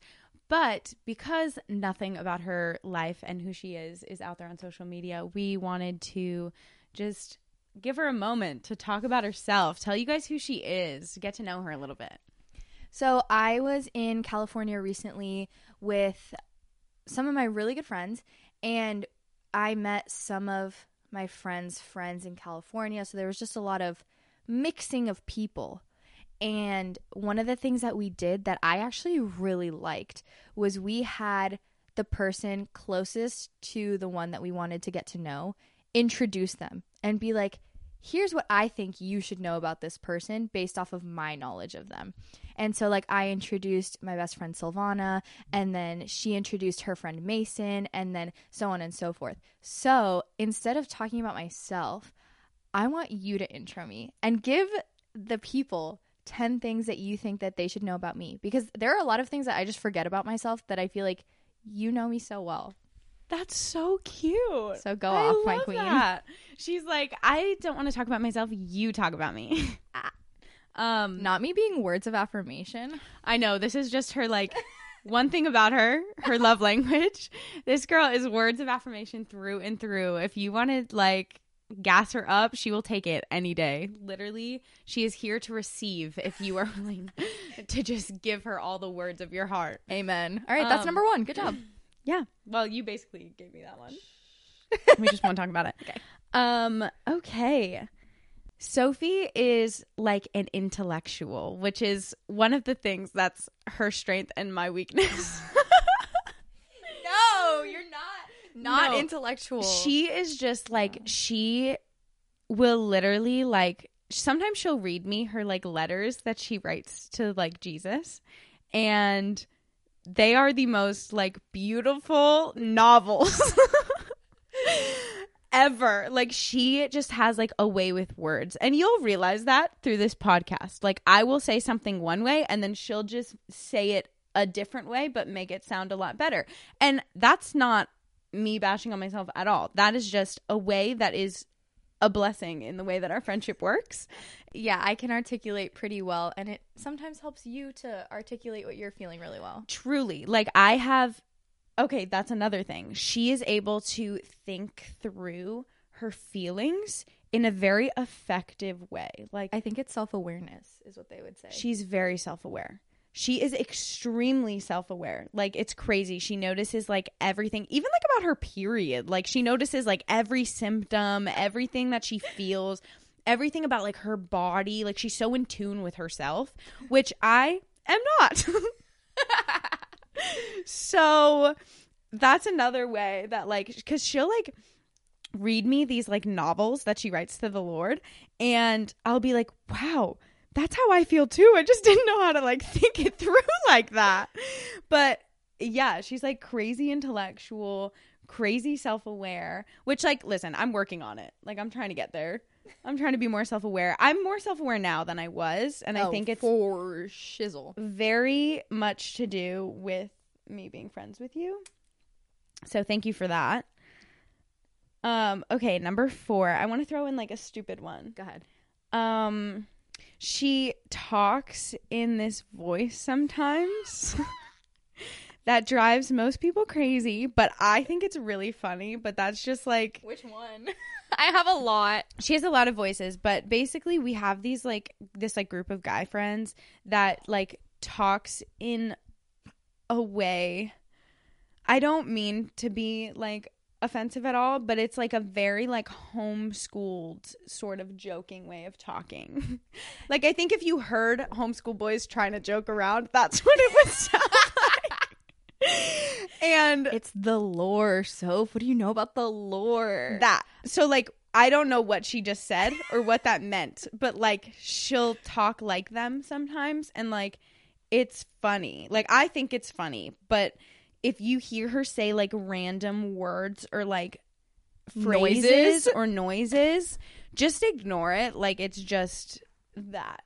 But 0.48 0.94
because 1.04 1.58
nothing 1.68 2.16
about 2.16 2.42
her 2.42 2.78
life 2.82 3.18
and 3.22 3.40
who 3.40 3.52
she 3.52 3.74
is 3.74 4.02
is 4.04 4.20
out 4.20 4.38
there 4.38 4.48
on 4.48 4.58
social 4.58 4.86
media, 4.86 5.26
we 5.26 5.56
wanted 5.56 6.00
to 6.02 6.52
just 6.92 7.38
give 7.80 7.96
her 7.96 8.06
a 8.06 8.12
moment 8.12 8.62
to 8.64 8.76
talk 8.76 9.02
about 9.02 9.24
herself, 9.24 9.80
tell 9.80 9.96
you 9.96 10.06
guys 10.06 10.26
who 10.26 10.38
she 10.38 10.56
is, 10.56 11.18
get 11.20 11.34
to 11.34 11.42
know 11.42 11.62
her 11.62 11.70
a 11.70 11.76
little 11.76 11.96
bit. 11.96 12.18
So, 12.90 13.22
I 13.28 13.58
was 13.58 13.88
in 13.92 14.22
California 14.22 14.80
recently 14.80 15.48
with 15.80 16.32
some 17.06 17.26
of 17.26 17.34
my 17.34 17.42
really 17.42 17.74
good 17.74 17.86
friends, 17.86 18.22
and 18.62 19.04
I 19.52 19.74
met 19.74 20.10
some 20.12 20.48
of 20.48 20.86
my 21.10 21.26
friends' 21.26 21.80
friends 21.80 22.24
in 22.24 22.36
California. 22.36 23.04
So, 23.04 23.16
there 23.16 23.26
was 23.26 23.38
just 23.38 23.56
a 23.56 23.60
lot 23.60 23.82
of 23.82 24.04
mixing 24.46 25.08
of 25.08 25.26
people. 25.26 25.82
And 26.44 26.98
one 27.14 27.38
of 27.38 27.46
the 27.46 27.56
things 27.56 27.80
that 27.80 27.96
we 27.96 28.10
did 28.10 28.44
that 28.44 28.58
I 28.62 28.78
actually 28.78 29.18
really 29.18 29.70
liked 29.70 30.22
was 30.54 30.78
we 30.78 31.02
had 31.02 31.58
the 31.94 32.04
person 32.04 32.68
closest 32.74 33.50
to 33.62 33.96
the 33.96 34.08
one 34.08 34.30
that 34.32 34.42
we 34.42 34.52
wanted 34.52 34.82
to 34.82 34.90
get 34.90 35.06
to 35.06 35.18
know 35.18 35.56
introduce 35.94 36.54
them 36.54 36.82
and 37.02 37.20
be 37.20 37.32
like, 37.32 37.60
here's 38.02 38.34
what 38.34 38.44
I 38.50 38.68
think 38.68 39.00
you 39.00 39.20
should 39.20 39.40
know 39.40 39.56
about 39.56 39.80
this 39.80 39.96
person 39.96 40.50
based 40.52 40.78
off 40.78 40.92
of 40.92 41.02
my 41.02 41.36
knowledge 41.36 41.74
of 41.74 41.88
them. 41.88 42.12
And 42.56 42.76
so, 42.76 42.88
like, 42.88 43.06
I 43.08 43.30
introduced 43.30 44.02
my 44.02 44.16
best 44.16 44.36
friend 44.36 44.54
Silvana, 44.54 45.22
and 45.52 45.74
then 45.74 46.06
she 46.06 46.34
introduced 46.34 46.82
her 46.82 46.94
friend 46.94 47.24
Mason, 47.24 47.88
and 47.92 48.14
then 48.14 48.32
so 48.50 48.70
on 48.70 48.80
and 48.80 48.94
so 48.94 49.12
forth. 49.12 49.38
So, 49.60 50.24
instead 50.38 50.76
of 50.76 50.86
talking 50.86 51.20
about 51.20 51.34
myself, 51.34 52.12
I 52.74 52.86
want 52.88 53.10
you 53.10 53.38
to 53.38 53.50
intro 53.50 53.86
me 53.86 54.10
and 54.22 54.42
give 54.42 54.68
the 55.14 55.38
people 55.38 56.00
10 56.26 56.60
things 56.60 56.86
that 56.86 56.98
you 56.98 57.16
think 57.16 57.40
that 57.40 57.56
they 57.56 57.68
should 57.68 57.82
know 57.82 57.94
about 57.94 58.16
me 58.16 58.38
because 58.42 58.70
there 58.78 58.94
are 58.94 59.00
a 59.00 59.04
lot 59.04 59.20
of 59.20 59.28
things 59.28 59.46
that 59.46 59.56
I 59.56 59.64
just 59.64 59.78
forget 59.78 60.06
about 60.06 60.24
myself 60.24 60.66
that 60.68 60.78
I 60.78 60.88
feel 60.88 61.04
like 61.04 61.24
you 61.64 61.92
know 61.92 62.08
me 62.08 62.18
so 62.18 62.40
well. 62.42 62.74
That's 63.28 63.56
so 63.56 64.00
cute. 64.04 64.78
So 64.82 64.94
go 64.96 65.10
I 65.10 65.28
off, 65.28 65.46
my 65.46 65.58
queen. 65.58 65.78
That. 65.78 66.24
She's 66.58 66.84
like, 66.84 67.14
I 67.22 67.56
don't 67.60 67.74
want 67.74 67.88
to 67.88 67.94
talk 67.94 68.06
about 68.06 68.20
myself. 68.20 68.50
You 68.52 68.92
talk 68.92 69.14
about 69.14 69.34
me. 69.34 69.78
um, 70.74 71.22
not 71.22 71.40
me 71.40 71.52
being 71.52 71.82
words 71.82 72.06
of 72.06 72.14
affirmation. 72.14 73.00
I 73.24 73.38
know 73.38 73.58
this 73.58 73.74
is 73.74 73.90
just 73.90 74.12
her 74.12 74.28
like 74.28 74.54
one 75.04 75.30
thing 75.30 75.46
about 75.46 75.72
her, 75.72 76.02
her 76.18 76.38
love 76.38 76.60
language. 76.60 77.30
This 77.64 77.86
girl 77.86 78.06
is 78.06 78.28
words 78.28 78.60
of 78.60 78.68
affirmation 78.68 79.24
through 79.24 79.60
and 79.60 79.80
through. 79.80 80.16
If 80.16 80.36
you 80.36 80.52
wanted 80.52 80.92
like 80.92 81.40
gas 81.82 82.12
her 82.12 82.28
up, 82.28 82.54
she 82.54 82.70
will 82.70 82.82
take 82.82 83.06
it 83.06 83.24
any 83.30 83.54
day. 83.54 83.90
Literally, 84.02 84.62
she 84.84 85.04
is 85.04 85.14
here 85.14 85.40
to 85.40 85.52
receive 85.52 86.18
if 86.22 86.40
you 86.40 86.56
are 86.56 86.68
willing 86.78 87.10
to 87.68 87.82
just 87.82 88.22
give 88.22 88.44
her 88.44 88.58
all 88.58 88.78
the 88.78 88.90
words 88.90 89.20
of 89.20 89.32
your 89.32 89.46
heart. 89.46 89.80
Amen. 89.90 90.44
All 90.48 90.54
right, 90.54 90.68
that's 90.68 90.80
um, 90.80 90.86
number 90.86 91.04
one. 91.04 91.24
Good 91.24 91.36
job. 91.36 91.56
Yeah. 92.06 92.24
Well, 92.44 92.66
you 92.66 92.84
basically 92.84 93.32
gave 93.38 93.54
me 93.54 93.62
that 93.62 93.78
one. 93.78 93.94
we 94.98 95.08
just 95.08 95.24
want 95.24 95.36
to 95.36 95.40
talk 95.40 95.48
about 95.48 95.64
it. 95.64 95.74
Okay. 95.80 95.98
Um, 96.34 96.84
okay. 97.08 97.88
Sophie 98.58 99.28
is 99.34 99.84
like 99.96 100.28
an 100.34 100.48
intellectual, 100.52 101.56
which 101.56 101.82
is 101.82 102.14
one 102.26 102.52
of 102.52 102.64
the 102.64 102.74
things 102.74 103.10
that's 103.12 103.48
her 103.66 103.90
strength 103.90 104.32
and 104.36 104.54
my 104.54 104.70
weakness. 104.70 105.40
no, 108.54 108.70
you're 108.70 108.78
not 108.78 108.82
not 108.82 108.92
no, 108.92 108.98
intellectual. 108.98 109.62
She 109.62 110.10
is 110.10 110.36
just 110.36 110.70
like 110.70 111.02
she 111.04 111.76
will 112.48 112.86
literally 112.86 113.44
like 113.44 113.90
sometimes 114.10 114.58
she'll 114.58 114.78
read 114.78 115.06
me 115.06 115.24
her 115.24 115.44
like 115.44 115.64
letters 115.64 116.18
that 116.18 116.38
she 116.38 116.58
writes 116.58 117.08
to 117.10 117.32
like 117.36 117.60
Jesus 117.60 118.20
and 118.72 119.46
they 120.06 120.34
are 120.34 120.52
the 120.52 120.66
most 120.66 121.12
like 121.12 121.38
beautiful 121.52 122.52
novels 122.56 123.40
ever. 125.52 126.08
Like 126.10 126.32
she 126.32 126.86
just 126.88 127.12
has 127.12 127.38
like 127.38 127.52
a 127.58 127.66
way 127.66 127.92
with 127.92 128.16
words. 128.18 128.56
And 128.56 128.76
you'll 128.76 129.00
realize 129.00 129.44
that 129.44 129.72
through 129.82 129.96
this 129.96 130.14
podcast. 130.14 130.84
Like 130.84 131.00
I 131.06 131.24
will 131.24 131.40
say 131.40 131.60
something 131.60 132.00
one 132.00 132.22
way 132.22 132.44
and 132.48 132.62
then 132.62 132.74
she'll 132.74 133.04
just 133.04 133.36
say 133.48 133.92
it 133.92 134.08
a 134.34 134.46
different 134.46 134.88
way 134.88 135.06
but 135.06 135.28
make 135.28 135.50
it 135.50 135.64
sound 135.64 135.92
a 135.92 135.96
lot 135.96 136.18
better. 136.18 136.44
And 136.80 137.02
that's 137.14 137.54
not 137.54 137.88
me 138.34 138.58
bashing 138.58 138.92
on 138.92 138.98
myself 138.98 139.28
at 139.34 139.46
all. 139.46 139.70
That 139.74 139.94
is 139.94 140.10
just 140.10 140.40
a 140.48 140.58
way 140.58 140.94
that 140.94 141.14
is 141.14 141.46
a 142.00 142.10
blessing 142.10 142.62
in 142.62 142.76
the 142.76 142.84
way 142.84 142.98
that 142.98 143.10
our 143.10 143.20
friendship 143.20 143.62
works. 143.62 144.06
Yeah, 144.52 144.78
I 144.82 144.94
can 144.94 145.10
articulate 145.10 145.74
pretty 145.74 146.02
well, 146.02 146.32
and 146.36 146.48
it 146.48 146.60
sometimes 146.76 147.20
helps 147.20 147.46
you 147.46 147.72
to 147.72 148.06
articulate 148.12 148.66
what 148.66 148.76
you're 148.76 148.90
feeling 148.90 149.20
really 149.20 149.40
well. 149.40 149.64
Truly. 149.68 150.26
Like, 150.26 150.48
I 150.54 150.76
have, 150.76 151.20
okay, 151.78 152.04
that's 152.04 152.30
another 152.30 152.62
thing. 152.62 152.92
She 152.92 153.30
is 153.30 153.42
able 153.46 153.80
to 153.82 154.18
think 154.44 154.84
through 155.00 155.64
her 155.98 156.10
feelings 156.10 157.06
in 157.32 157.44
a 157.44 157.50
very 157.50 157.90
effective 157.96 158.90
way. 158.90 159.10
Like, 159.32 159.50
I 159.52 159.60
think 159.60 159.78
it's 159.78 159.92
self 159.92 160.12
awareness, 160.12 160.82
is 160.84 160.96
what 160.96 161.08
they 161.08 161.22
would 161.22 161.38
say. 161.38 161.48
She's 161.50 161.82
very 161.82 162.16
self 162.16 162.44
aware 162.44 162.80
she 163.16 163.40
is 163.40 163.54
extremely 163.54 164.58
self-aware. 164.58 165.28
Like 165.32 165.54
it's 165.54 165.72
crazy. 165.72 166.18
She 166.18 166.36
notices 166.36 166.88
like 166.88 167.10
everything 167.20 167.64
even 167.70 167.88
like 167.92 168.02
about 168.12 168.26
her 168.26 168.34
period. 168.34 169.08
Like 169.08 169.28
she 169.28 169.40
notices 169.40 169.86
like 169.86 170.02
every 170.08 170.44
symptom 170.44 171.28
everything 171.28 171.90
that 171.90 172.04
she 172.04 172.18
feels 172.18 172.82
everything 173.24 173.64
about 173.64 173.84
like 173.84 173.98
her 173.98 174.16
body. 174.16 174.82
Like 174.82 174.98
she's 174.98 175.16
so 175.16 175.32
in 175.34 175.46
tune 175.46 175.80
with 175.82 175.94
herself 175.94 176.52
which 176.88 177.12
i 177.22 177.60
am 177.86 178.00
not. 178.20 178.46
So 180.64 181.54
that's 182.12 182.46
another 182.46 182.88
way 182.88 183.26
that 183.30 183.48
like 183.48 183.74
because 183.74 184.04
she'll 184.04 184.28
like 184.28 184.54
read 185.36 185.66
me 185.66 185.84
these 185.84 186.08
like 186.08 186.24
novels 186.24 186.84
that 186.84 186.98
she 186.98 187.10
writes 187.10 187.38
to 187.38 187.48
the 187.48 187.60
lord 187.60 188.00
and 188.38 188.94
i'll 189.04 189.18
be 189.18 189.34
like 189.34 189.50
wow 189.68 190.16
that's 190.54 190.76
how 190.76 190.92
I 190.92 191.04
feel 191.04 191.26
too. 191.26 191.52
I 191.56 191.62
just 191.62 191.84
didn't 191.84 192.06
know 192.06 192.22
how 192.22 192.32
to 192.32 192.40
like 192.40 192.62
think 192.62 193.00
it 193.00 193.18
through 193.18 193.36
like 193.68 193.90
that. 193.90 194.30
But 194.88 195.20
yeah, 195.60 196.00
she's 196.00 196.22
like 196.22 196.40
crazy 196.40 196.90
intellectual, 196.90 197.94
crazy 198.26 198.76
self 198.76 199.06
aware, 199.06 199.64
which, 199.84 200.04
like, 200.04 200.24
listen, 200.24 200.54
I'm 200.54 200.72
working 200.72 201.02
on 201.02 201.18
it. 201.18 201.32
Like, 201.44 201.58
I'm 201.58 201.70
trying 201.70 201.90
to 201.90 201.94
get 201.94 202.12
there. 202.12 202.42
I'm 202.84 202.96
trying 202.96 203.12
to 203.12 203.18
be 203.18 203.28
more 203.28 203.44
self 203.44 203.64
aware. 203.64 203.96
I'm 203.98 204.22
more 204.22 204.38
self 204.38 204.60
aware 204.60 204.78
now 204.78 205.04
than 205.04 205.18
I 205.18 205.28
was. 205.28 205.82
And 205.86 205.96
oh, 205.96 206.08
I 206.08 206.10
think 206.10 206.28
it's 206.28 206.40
for 206.40 207.06
shizzle. 207.08 207.74
Very 207.76 208.62
much 208.70 209.14
to 209.16 209.26
do 209.26 209.72
with 209.76 210.10
me 210.48 210.68
being 210.68 210.88
friends 210.88 211.18
with 211.20 211.36
you. 211.36 211.62
So 212.66 212.82
thank 212.82 213.04
you 213.04 213.12
for 213.12 213.28
that. 213.28 213.66
Um, 215.02 215.44
okay, 215.50 215.78
number 215.78 216.08
four. 216.08 216.48
I 216.48 216.64
want 216.66 216.80
to 216.80 216.86
throw 216.86 217.06
in 217.06 217.16
like 217.16 217.30
a 217.30 217.36
stupid 217.36 217.80
one. 217.80 218.14
Go 218.16 218.22
ahead. 218.22 218.44
Um 218.92 219.66
she 220.18 220.74
talks 220.90 221.74
in 221.90 222.16
this 222.16 222.44
voice 222.52 222.98
sometimes 222.98 224.16
that 225.44 225.66
drives 225.66 226.10
most 226.10 226.40
people 226.40 226.64
crazy, 226.64 227.26
but 227.26 227.52
I 227.60 227.84
think 227.84 228.02
it's 228.02 228.16
really 228.16 228.52
funny. 228.52 228.96
But 228.96 229.16
that's 229.16 229.42
just 229.42 229.66
like. 229.66 230.00
Which 230.02 230.24
one? 230.24 230.68
I 231.18 231.26
have 231.26 231.46
a 231.46 231.54
lot. 231.54 232.04
She 232.20 232.34
has 232.34 232.42
a 232.42 232.50
lot 232.50 232.68
of 232.68 232.74
voices, 232.74 233.16
but 233.16 233.48
basically, 233.48 233.98
we 233.98 234.14
have 234.14 234.42
these 234.42 234.64
like 234.64 234.94
this 235.16 235.36
like 235.36 235.48
group 235.48 235.70
of 235.70 235.82
guy 235.82 236.04
friends 236.04 236.54
that 236.86 237.20
like 237.28 237.60
talks 237.80 238.42
in 238.58 238.96
a 239.88 240.00
way. 240.00 240.72
I 241.66 241.78
don't 241.78 242.08
mean 242.08 242.50
to 242.56 242.68
be 242.68 243.12
like 243.14 243.53
offensive 243.84 244.26
at 244.26 244.34
all, 244.34 244.58
but 244.58 244.78
it's 244.78 244.98
like 244.98 245.12
a 245.12 245.20
very 245.20 245.66
like 245.66 245.88
homeschooled 245.88 247.34
sort 247.46 247.80
of 247.80 247.96
joking 247.96 248.46
way 248.46 248.64
of 248.64 248.76
talking. 248.76 249.60
like 250.08 250.24
I 250.24 250.32
think 250.32 250.52
if 250.52 250.62
you 250.62 250.80
heard 250.80 251.20
homeschool 251.32 251.76
boys 251.78 252.06
trying 252.06 252.32
to 252.32 252.40
joke 252.40 252.68
around, 252.68 253.08
that's 253.12 253.40
what 253.46 253.58
it 253.58 253.72
would 253.74 253.92
sound 253.92 254.22
like. 254.62 255.70
and 256.42 256.86
It's 256.88 257.12
the 257.14 257.38
lore, 257.38 258.04
Soph. 258.04 258.54
What 258.54 258.60
do 258.60 258.66
you 258.66 258.74
know 258.74 258.90
about 258.90 259.14
the 259.14 259.30
lore? 259.30 260.18
that. 260.20 260.42
So 260.64 260.86
like 260.86 261.08
I 261.36 261.50
don't 261.50 261.68
know 261.68 261.80
what 261.80 262.04
she 262.04 262.20
just 262.20 262.46
said 262.46 262.72
or 262.92 263.02
what 263.02 263.24
that 263.24 263.42
meant, 263.42 263.88
but 263.92 264.14
like 264.16 264.52
she'll 264.60 265.16
talk 265.24 265.60
like 265.62 265.90
them 265.90 266.22
sometimes 266.22 266.92
and 266.94 267.10
like 267.10 267.38
it's 267.90 268.24
funny. 268.42 268.88
Like 268.90 269.06
I 269.08 269.28
think 269.28 269.52
it's 269.52 269.70
funny, 269.70 270.12
but 270.28 270.54
if 271.04 271.20
you 271.20 271.38
hear 271.38 271.68
her 271.68 271.84
say 271.84 272.12
like 272.14 272.30
random 272.32 273.14
words 273.14 273.66
or 273.70 273.84
like 273.84 274.20
phrases 275.02 275.44
Noises? 275.44 275.88
or 275.94 276.06
noises, 276.06 276.98
just 277.34 277.62
ignore 277.62 278.12
it. 278.14 278.34
Like 278.34 278.58
it's 278.58 278.80
just 278.80 279.42
that. 279.76 280.22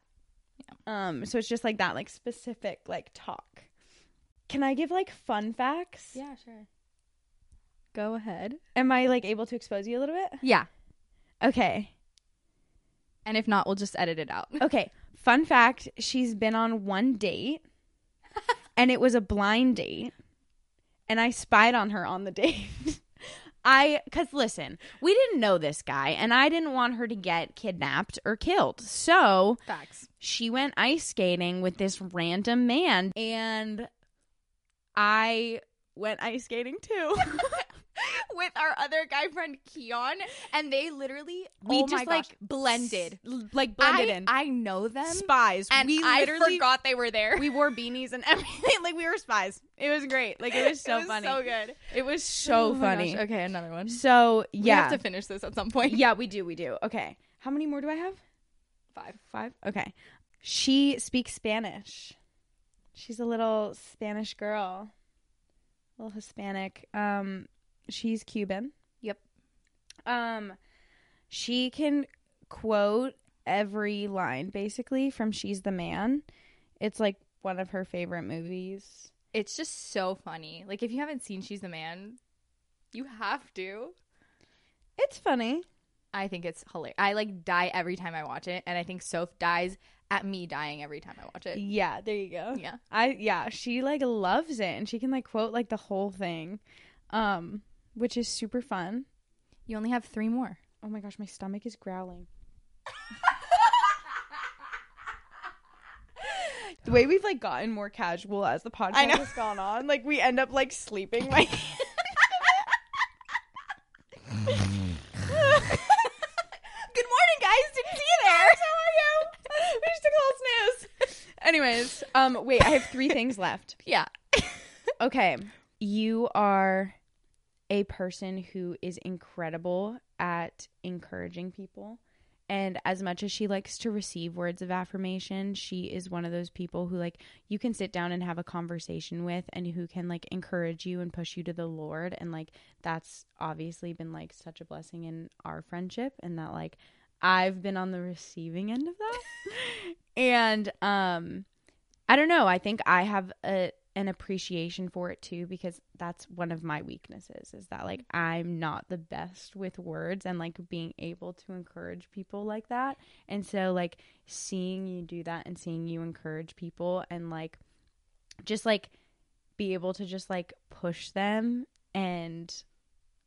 Um 0.87 1.27
so 1.27 1.37
it's 1.39 1.49
just 1.49 1.65
like 1.65 1.79
that 1.79 1.95
like 1.95 2.09
specific 2.09 2.81
like 2.87 3.11
talk. 3.13 3.65
Can 4.49 4.63
I 4.63 4.73
give 4.75 4.91
like 4.91 5.11
fun 5.11 5.53
facts? 5.53 6.13
yeah, 6.15 6.35
sure. 6.45 6.69
Go 7.95 8.15
ahead. 8.15 8.55
Am 8.77 8.93
I 8.93 9.07
like 9.09 9.25
able 9.25 9.47
to 9.47 9.57
expose 9.57 9.87
you 9.89 9.99
a 9.99 10.01
little 10.01 10.15
bit? 10.15 10.39
Yeah. 10.43 10.67
Okay. 11.43 11.91
And 13.27 13.37
if 13.37 13.49
not, 13.49 13.67
we'll 13.67 13.75
just 13.75 13.99
edit 13.99 14.19
it 14.19 14.31
out. 14.31 14.49
Okay. 14.63 14.91
Fun 15.17 15.45
fact 15.45 15.89
she's 15.99 16.35
been 16.35 16.55
on 16.55 16.85
one 16.85 17.15
date 17.15 17.63
and 18.77 18.91
it 18.91 19.01
was 19.01 19.15
a 19.17 19.21
blind 19.21 19.77
date. 19.77 20.13
And 21.09 21.21
I 21.21 21.31
spied 21.31 21.75
on 21.75 21.91
her 21.91 22.07
on 22.07 22.25
the 22.25 22.31
date. 22.33 22.67
I, 23.65 24.01
because 24.05 24.33
listen, 24.33 24.79
we 25.01 25.13
didn't 25.15 25.41
know 25.41 25.59
this 25.59 25.83
guy 25.83 26.11
and 26.11 26.33
I 26.33 26.49
didn't 26.49 26.73
want 26.73 26.95
her 26.95 27.07
to 27.07 27.15
get 27.17 27.55
kidnapped 27.55 28.19
or 28.25 28.37
killed. 28.37 28.81
So 28.81 29.59
Facts. 29.67 30.09
she 30.19 30.49
went 30.49 30.75
ice 30.77 31.05
skating 31.05 31.61
with 31.61 31.77
this 31.77 32.01
random 32.01 32.67
man 32.67 33.13
and 33.17 33.89
I 34.97 35.61
went 35.97 36.23
ice 36.23 36.45
skating 36.45 36.77
too. 36.81 37.17
With 38.35 38.53
our 38.57 38.75
other 38.79 39.07
guy 39.11 39.29
friend 39.29 39.57
Keon, 39.67 40.17
and 40.53 40.73
they 40.73 40.91
literally 40.91 41.47
We 41.65 41.79
oh 41.83 41.87
just, 41.87 42.05
gosh, 42.07 42.15
like, 42.15 42.37
blended. 42.41 43.19
Like 43.53 43.77
blended 43.77 44.11
I, 44.11 44.13
in. 44.15 44.25
I 44.29 44.45
know 44.45 44.89
them, 44.89 45.07
spies. 45.07 45.69
and 45.71 45.87
we 45.87 46.01
I 46.05 46.21
literally 46.21 46.57
forgot 46.57 46.85
they 46.85 46.95
were 46.95 47.11
there. 47.11 47.37
we 47.39 47.51
wore 47.51 47.71
beanies 47.71 48.13
and 48.13 48.23
everything. 48.27 48.83
Like 48.83 48.97
we 48.97 49.07
were 49.07 49.17
spies. 49.19 49.61
It 49.77 49.91
was 49.91 50.07
great. 50.07 50.41
Like 50.41 50.55
it 50.55 50.69
was 50.69 50.81
so 50.83 50.97
it 50.97 50.99
was 51.01 51.07
funny. 51.07 51.27
so 51.27 51.43
good. 51.43 51.75
It 51.95 52.05
was 52.05 52.23
so 52.23 52.71
Oh 52.71 52.75
funny. 52.75 53.15
gosh. 53.15 53.23
Okay, 53.25 53.43
another 53.45 53.71
one. 53.71 53.89
So 53.89 54.45
We 54.53 54.61
yeah, 54.61 54.83
have 54.83 54.93
to 54.93 54.99
finish 54.99 55.27
this 55.27 55.43
at 55.45 55.55
some 55.55 55.71
point. 55.71 55.93
yeah, 55.95 56.13
we 56.15 56.27
do, 56.27 56.45
we 56.45 56.55
do. 56.55 56.77
Okay, 56.83 57.17
how 57.41 57.51
many 57.51 57.67
more 57.67 57.81
do 57.81 57.89
I 57.91 57.95
have? 57.95 58.15
Five. 58.95 59.15
Five. 59.31 59.53
Okay. 59.67 59.93
She 60.41 60.99
speaks 60.99 61.33
Spanish. 61.35 62.13
She's 62.95 63.21
a 63.21 63.25
little 63.25 63.75
Spanish 63.75 64.35
girl, 64.35 64.91
a 65.99 66.03
little 66.03 66.11
Hispanic. 66.15 66.89
Um, 66.95 67.47
she's 67.89 68.25
Cuban. 68.25 68.73
Yep. 69.01 69.19
Um, 70.07 70.55
she 71.29 71.71
can 71.71 72.07
quote 72.49 73.15
every 73.47 74.07
line 74.09 74.51
basically 74.51 75.11
from 75.11 75.33
"She's 75.33 75.63
the 75.63 75.73
Man." 75.73 76.23
It's 76.81 77.01
like 77.01 77.17
one 77.43 77.59
of 77.59 77.71
her 77.71 77.85
favorite 77.85 78.23
movies. 78.23 79.11
It's 79.33 79.57
just 79.57 79.93
so 79.93 80.15
funny. 80.15 80.65
Like 80.67 80.83
if 80.83 80.91
you 80.91 81.01
haven't 81.01 81.25
seen 81.25 81.43
She's 81.43 81.61
the 81.61 81.69
Man, 81.69 82.15
you 82.93 83.05
have 83.05 83.53
to. 83.55 83.91
It's 84.97 85.19
funny. 85.19 85.63
I 86.13 86.29
think 86.29 86.45
it's 86.45 86.65
hilarious. 86.73 86.95
I 86.99 87.13
like 87.13 87.45
die 87.45 87.71
every 87.73 87.97
time 87.97 88.15
I 88.15 88.25
watch 88.25 88.49
it, 88.49 88.63
and 88.67 88.79
I 88.79 88.83
think 88.83 89.03
Soph 89.03 89.39
dies 89.39 89.77
at 90.11 90.25
me 90.25 90.47
dying 90.47 90.83
every 90.83 91.01
time 91.01 91.17
I 91.21 91.27
watch 91.27 91.47
it. 91.47 91.59
Yeah, 91.59 92.01
there 92.01 92.17
you 92.17 92.31
go. 92.31 92.55
Yeah. 92.59 92.77
I 92.91 93.17
yeah, 93.19 93.49
she 93.51 93.83
like 93.83 94.03
loves 94.03 94.61
it 94.61 94.65
and 94.65 94.89
she 94.89 94.99
can 94.99 95.11
like 95.11 95.29
quote 95.29 95.53
like 95.53 95.69
the 95.69 95.77
whole 95.77 96.11
thing. 96.11 96.61
Um 97.11 97.63
which 97.99 98.17
is 98.17 98.29
super 98.29 98.63
fun. 98.63 99.05
You 99.67 99.77
only 99.77 99.91
have 99.91 100.05
three 100.05 100.29
more. 100.29 100.59
Oh 100.83 100.89
my 100.89 101.01
gosh, 101.01 101.19
my 101.19 101.27
stomach 101.27 101.67
is 101.67 101.77
growling. 101.77 102.27
the 106.85 106.91
way 106.93 107.07
we've 107.07 107.25
like 107.25 107.41
gotten 107.41 107.71
more 107.71 107.91
casual 107.91 108.47
as 108.47 108.63
the 108.63 108.71
podcast 108.71 109.11
has 109.11 109.33
gone 109.33 109.59
on, 109.59 109.87
like 109.87 110.05
we 110.05 110.21
end 110.21 110.39
up 110.39 110.53
like 110.53 110.73
sleeping 110.73 111.29
like 111.29 111.51
Good 111.51 111.59
morning, 117.07 117.39
guys. 117.41 117.65
Didn't 117.75 117.93
see 117.93 117.99
you 117.99 118.19
there. 118.25 118.49
How 118.55 118.75
are 118.79 118.95
you? 118.95 119.27
We 119.75 119.87
just 119.89 120.03
took 120.03 120.13
a 120.13 120.15
little 120.23 120.39
snooze. 120.39 120.87
Anyways, 121.43 122.05
um 122.15 122.39
wait, 122.45 122.63
I 122.65 122.71
have 122.71 122.85
three 122.85 123.09
things 123.09 123.37
left. 123.39 123.77
Yeah. 123.85 124.07
Okay. 125.01 125.37
You 125.81 126.29
are 126.35 126.95
a 127.71 127.85
person 127.85 128.39
who 128.53 128.77
is 128.83 128.97
incredible 128.99 129.99
at 130.19 130.69
encouraging 130.83 131.53
people. 131.53 131.99
And 132.51 132.81
as 132.87 133.03
much 133.03 133.23
as 133.23 133.31
she 133.31 133.47
likes 133.47 133.77
to 133.79 133.91
receive 133.91 134.35
words 134.35 134.63
of 134.63 134.71
affirmation, 134.71 135.55
she 135.55 135.83
is 135.83 136.09
one 136.09 136.25
of 136.25 136.33
those 136.33 136.49
people 136.49 136.87
who 136.87 136.97
like 136.97 137.19
you 137.49 137.59
can 137.59 137.75
sit 137.75 137.93
down 137.93 138.11
and 138.11 138.23
have 138.23 138.39
a 138.39 138.45
conversation 138.45 139.25
with 139.25 139.45
and 139.53 139.67
who 139.67 139.87
can 139.87 140.09
like 140.09 140.27
encourage 140.31 140.87
you 140.87 141.03
and 141.03 141.13
push 141.13 141.37
you 141.37 141.43
to 141.45 141.53
the 141.53 141.67
Lord 141.67 142.15
and 142.17 142.33
like 142.33 142.53
that's 142.81 143.27
obviously 143.39 143.93
been 143.93 144.15
like 144.15 144.33
such 144.33 144.63
a 144.63 144.65
blessing 144.65 145.05
in 145.05 145.29
our 145.45 145.61
friendship 145.61 146.15
and 146.23 146.39
that 146.39 146.53
like 146.53 146.79
I've 147.21 147.61
been 147.61 147.77
on 147.77 147.91
the 147.91 148.01
receiving 148.01 148.73
end 148.73 148.89
of 148.89 148.95
that. 148.97 149.21
and 150.17 150.73
um 150.81 151.45
I 152.09 152.17
don't 152.17 152.29
know. 152.29 152.47
I 152.47 152.57
think 152.57 152.81
I 152.87 153.03
have 153.03 153.31
a 153.45 153.73
an 153.99 154.07
appreciation 154.07 154.89
for 154.89 155.11
it 155.11 155.21
too 155.21 155.45
because 155.49 155.81
that's 155.99 156.31
one 156.31 156.53
of 156.53 156.63
my 156.63 156.81
weaknesses 156.83 157.53
is 157.53 157.67
that 157.67 157.85
like 157.85 158.05
I'm 158.13 158.61
not 158.61 158.85
the 158.89 158.97
best 158.97 159.57
with 159.57 159.77
words 159.77 160.25
and 160.25 160.39
like 160.39 160.57
being 160.69 160.95
able 161.01 161.33
to 161.33 161.53
encourage 161.53 162.09
people 162.13 162.45
like 162.45 162.69
that. 162.69 162.97
And 163.29 163.45
so 163.45 163.73
like 163.73 163.97
seeing 164.25 164.87
you 164.87 165.03
do 165.03 165.25
that 165.25 165.49
and 165.49 165.59
seeing 165.59 165.89
you 165.89 166.01
encourage 166.03 166.55
people 166.55 167.05
and 167.11 167.29
like 167.29 167.59
just 168.45 168.65
like 168.65 168.91
be 169.57 169.75
able 169.75 169.93
to 169.95 170.07
just 170.07 170.31
like 170.31 170.53
push 170.71 171.11
them 171.11 171.67
and 171.93 172.55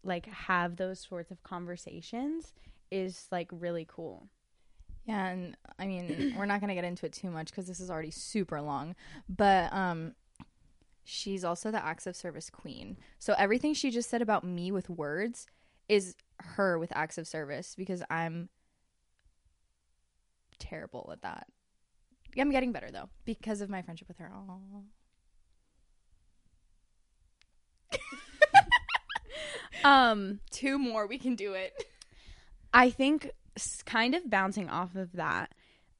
like 0.05 0.25
have 0.27 0.77
those 0.77 1.01
sorts 1.01 1.31
of 1.31 1.43
conversations 1.43 2.53
is 2.91 3.27
like 3.29 3.49
really 3.51 3.85
cool. 3.89 4.29
Yeah, 5.05 5.27
and 5.27 5.57
I 5.77 5.87
mean, 5.87 6.35
we're 6.37 6.45
not 6.45 6.61
going 6.61 6.69
to 6.69 6.75
get 6.75 6.85
into 6.85 7.07
it 7.07 7.11
too 7.11 7.29
much 7.29 7.47
because 7.47 7.67
this 7.67 7.81
is 7.81 7.91
already 7.91 8.11
super 8.11 8.61
long. 8.61 8.95
But 9.27 9.73
um, 9.73 10.13
she's 11.03 11.43
also 11.43 11.71
the 11.71 11.83
acts 11.83 12.07
of 12.07 12.15
service 12.15 12.49
queen. 12.49 12.97
So 13.19 13.33
everything 13.37 13.73
she 13.73 13.91
just 13.91 14.09
said 14.09 14.21
about 14.21 14.43
me 14.43 14.71
with 14.71 14.89
words 14.89 15.47
is 15.89 16.15
her 16.39 16.79
with 16.79 16.91
acts 16.95 17.17
of 17.17 17.27
service 17.27 17.75
because 17.75 18.03
I'm 18.09 18.49
terrible 20.59 21.09
at 21.11 21.21
that. 21.21 21.47
I'm 22.37 22.51
getting 22.51 22.71
better 22.71 22.89
though 22.91 23.09
because 23.25 23.61
of 23.61 23.69
my 23.69 23.81
friendship 23.81 24.07
with 24.07 24.17
her. 24.17 24.31
Um 29.83 30.39
Two 30.51 30.77
more, 30.77 31.07
we 31.07 31.17
can 31.17 31.35
do 31.35 31.53
it. 31.53 31.73
I 32.73 32.91
think 32.91 33.31
kind 33.85 34.13
of 34.15 34.29
bouncing 34.29 34.69
off 34.69 34.95
of 34.95 35.13
that. 35.13 35.53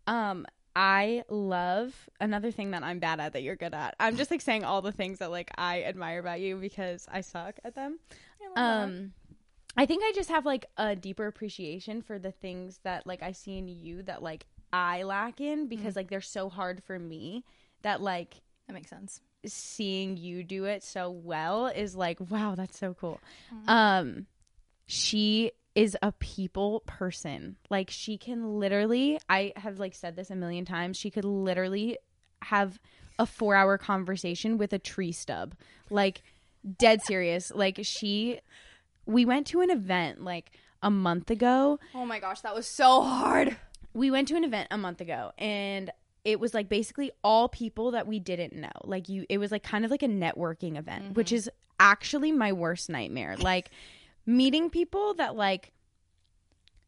Um 0.08 0.46
I 0.76 1.24
love 1.30 2.10
another 2.20 2.52
thing 2.52 2.72
that 2.72 2.84
I'm 2.84 3.00
bad 3.00 3.20
at 3.20 3.34
that 3.34 3.44
you're 3.44 3.56
good 3.56 3.74
at. 3.74 3.96
I'm 4.00 4.16
just 4.16 4.32
like 4.32 4.42
saying 4.42 4.64
all 4.64 4.82
the 4.82 4.92
things 4.92 5.20
that 5.20 5.30
like 5.32 5.52
I 5.58 5.84
admire 5.84 6.20
about 6.20 6.40
you 6.40 6.56
because 6.58 7.08
I 7.12 7.22
suck 7.22 7.60
at 7.66 7.76
them. 7.76 8.00
I 8.56 8.84
Um 8.84 9.14
I 9.78 9.86
think 9.86 10.04
I 10.04 10.12
just 10.14 10.30
have 10.30 10.46
like 10.46 10.66
a 10.78 10.96
deeper 10.96 11.28
appreciation 11.28 12.02
for 12.02 12.20
the 12.20 12.32
things 12.32 12.80
that 12.84 13.08
like 13.08 13.24
I 13.24 13.32
see 13.32 13.58
in 13.58 13.68
you 13.68 14.04
that 14.04 14.22
like 14.22 14.46
I 14.74 15.04
lack 15.04 15.42
in 15.42 15.68
because 15.68 15.96
like 15.96 16.10
they're 16.10 16.22
so 16.22 16.50
hard 16.50 16.84
for 16.84 16.98
me 17.00 17.44
that 17.82 18.02
like 18.02 18.42
that 18.68 18.74
makes 18.74 18.90
sense. 18.90 19.22
seeing 19.46 20.16
you 20.18 20.44
do 20.44 20.66
it 20.66 20.84
so 20.84 21.10
well 21.12 21.68
is 21.68 21.96
like 21.96 22.18
wow 22.30 22.56
that's 22.56 22.78
so 22.78 22.94
cool 22.94 23.20
um 23.68 24.28
she 24.86 25.52
is 25.76 25.98
a 26.02 26.12
people 26.14 26.82
person. 26.86 27.56
Like 27.70 27.90
she 27.90 28.18
can 28.18 28.60
literally 28.60 29.20
i 29.30 29.54
have 29.56 29.80
like 29.80 29.96
said 29.96 30.16
this 30.16 30.30
a 30.30 30.36
million 30.36 30.66
times 30.66 30.98
she 30.98 31.10
could 31.10 31.26
literally 31.26 31.98
have 32.44 32.80
a 33.20 33.26
4 33.26 33.56
hour 33.56 33.78
conversation 33.78 34.58
with 34.58 34.74
a 34.74 34.80
tree 34.80 35.12
stub. 35.12 35.56
Like 35.90 36.24
dead 36.78 37.02
serious. 37.02 37.52
Like 37.54 37.80
she 37.84 38.40
we 39.06 39.26
went 39.26 39.48
to 39.48 39.62
an 39.62 39.70
event 39.70 40.24
like 40.24 40.52
a 40.84 40.92
month 40.92 41.30
ago. 41.30 41.80
Oh 41.94 42.06
my 42.06 42.20
gosh, 42.20 42.42
that 42.42 42.56
was 42.56 42.68
so 42.68 43.02
hard. 43.02 43.56
we 43.94 44.10
went 44.10 44.28
to 44.30 44.36
an 44.36 44.44
event 44.44 44.68
a 44.72 44.78
month 44.78 45.02
ago 45.02 45.32
and 45.38 45.92
it 46.24 46.40
was 46.40 46.54
like 46.54 46.70
basically 46.70 47.12
all 47.24 47.50
people 47.50 47.92
that 47.92 48.08
we 48.08 48.20
didn't 48.20 48.54
know. 48.54 48.70
Like 48.84 49.10
you 49.10 49.26
it 49.30 49.38
was 49.38 49.52
like 49.52 49.64
kind 49.64 49.86
of 49.86 49.92
like 49.92 50.04
a 50.04 50.08
networking 50.08 50.78
event 50.78 51.16
which 51.16 51.28
mm-hmm. 51.28 51.36
is 51.36 51.50
actually 51.80 52.32
my 52.32 52.54
worst 52.54 52.90
nightmare. 52.90 53.36
Like 53.38 53.72
meeting 54.26 54.70
people 54.70 55.14
that 55.16 55.36
like 55.36 55.72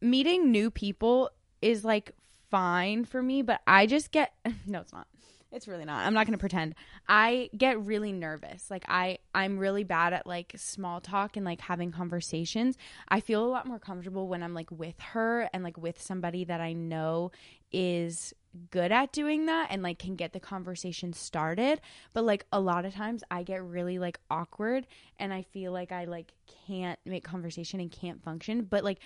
meeting 0.00 0.50
new 0.50 0.70
people 0.70 1.30
is 1.62 1.84
like 1.84 2.12
fine 2.50 3.04
for 3.04 3.22
me 3.22 3.42
but 3.42 3.60
i 3.66 3.86
just 3.86 4.10
get 4.10 4.32
no 4.66 4.80
it's 4.80 4.92
not 4.92 5.06
It's 5.54 5.68
really 5.68 5.84
not. 5.84 6.04
I'm 6.04 6.14
not 6.14 6.26
going 6.26 6.36
to 6.36 6.40
pretend. 6.40 6.74
I 7.08 7.48
get 7.56 7.80
really 7.80 8.10
nervous. 8.10 8.70
Like 8.70 8.84
I 8.88 9.18
I'm 9.34 9.58
really 9.58 9.84
bad 9.84 10.12
at 10.12 10.26
like 10.26 10.52
small 10.56 11.00
talk 11.00 11.36
and 11.36 11.46
like 11.46 11.60
having 11.60 11.92
conversations. 11.92 12.76
I 13.08 13.20
feel 13.20 13.44
a 13.44 13.46
lot 13.46 13.66
more 13.66 13.78
comfortable 13.78 14.26
when 14.26 14.42
I'm 14.42 14.52
like 14.52 14.70
with 14.72 14.98
her 14.98 15.48
and 15.54 15.62
like 15.62 15.78
with 15.78 16.02
somebody 16.02 16.44
that 16.44 16.60
I 16.60 16.72
know 16.72 17.30
is 17.72 18.34
good 18.70 18.92
at 18.92 19.12
doing 19.12 19.46
that 19.46 19.68
and 19.70 19.82
like 19.82 19.98
can 19.98 20.16
get 20.16 20.32
the 20.32 20.40
conversation 20.40 21.12
started. 21.12 21.80
But 22.12 22.24
like 22.24 22.46
a 22.52 22.60
lot 22.60 22.84
of 22.84 22.92
times 22.92 23.22
I 23.30 23.44
get 23.44 23.62
really 23.62 24.00
like 24.00 24.18
awkward 24.30 24.88
and 25.20 25.32
I 25.32 25.42
feel 25.42 25.70
like 25.70 25.92
I 25.92 26.04
like 26.04 26.32
can't 26.66 26.98
make 27.04 27.22
conversation 27.22 27.78
and 27.78 27.92
can't 27.92 28.22
function. 28.22 28.62
But 28.64 28.82
like 28.82 28.98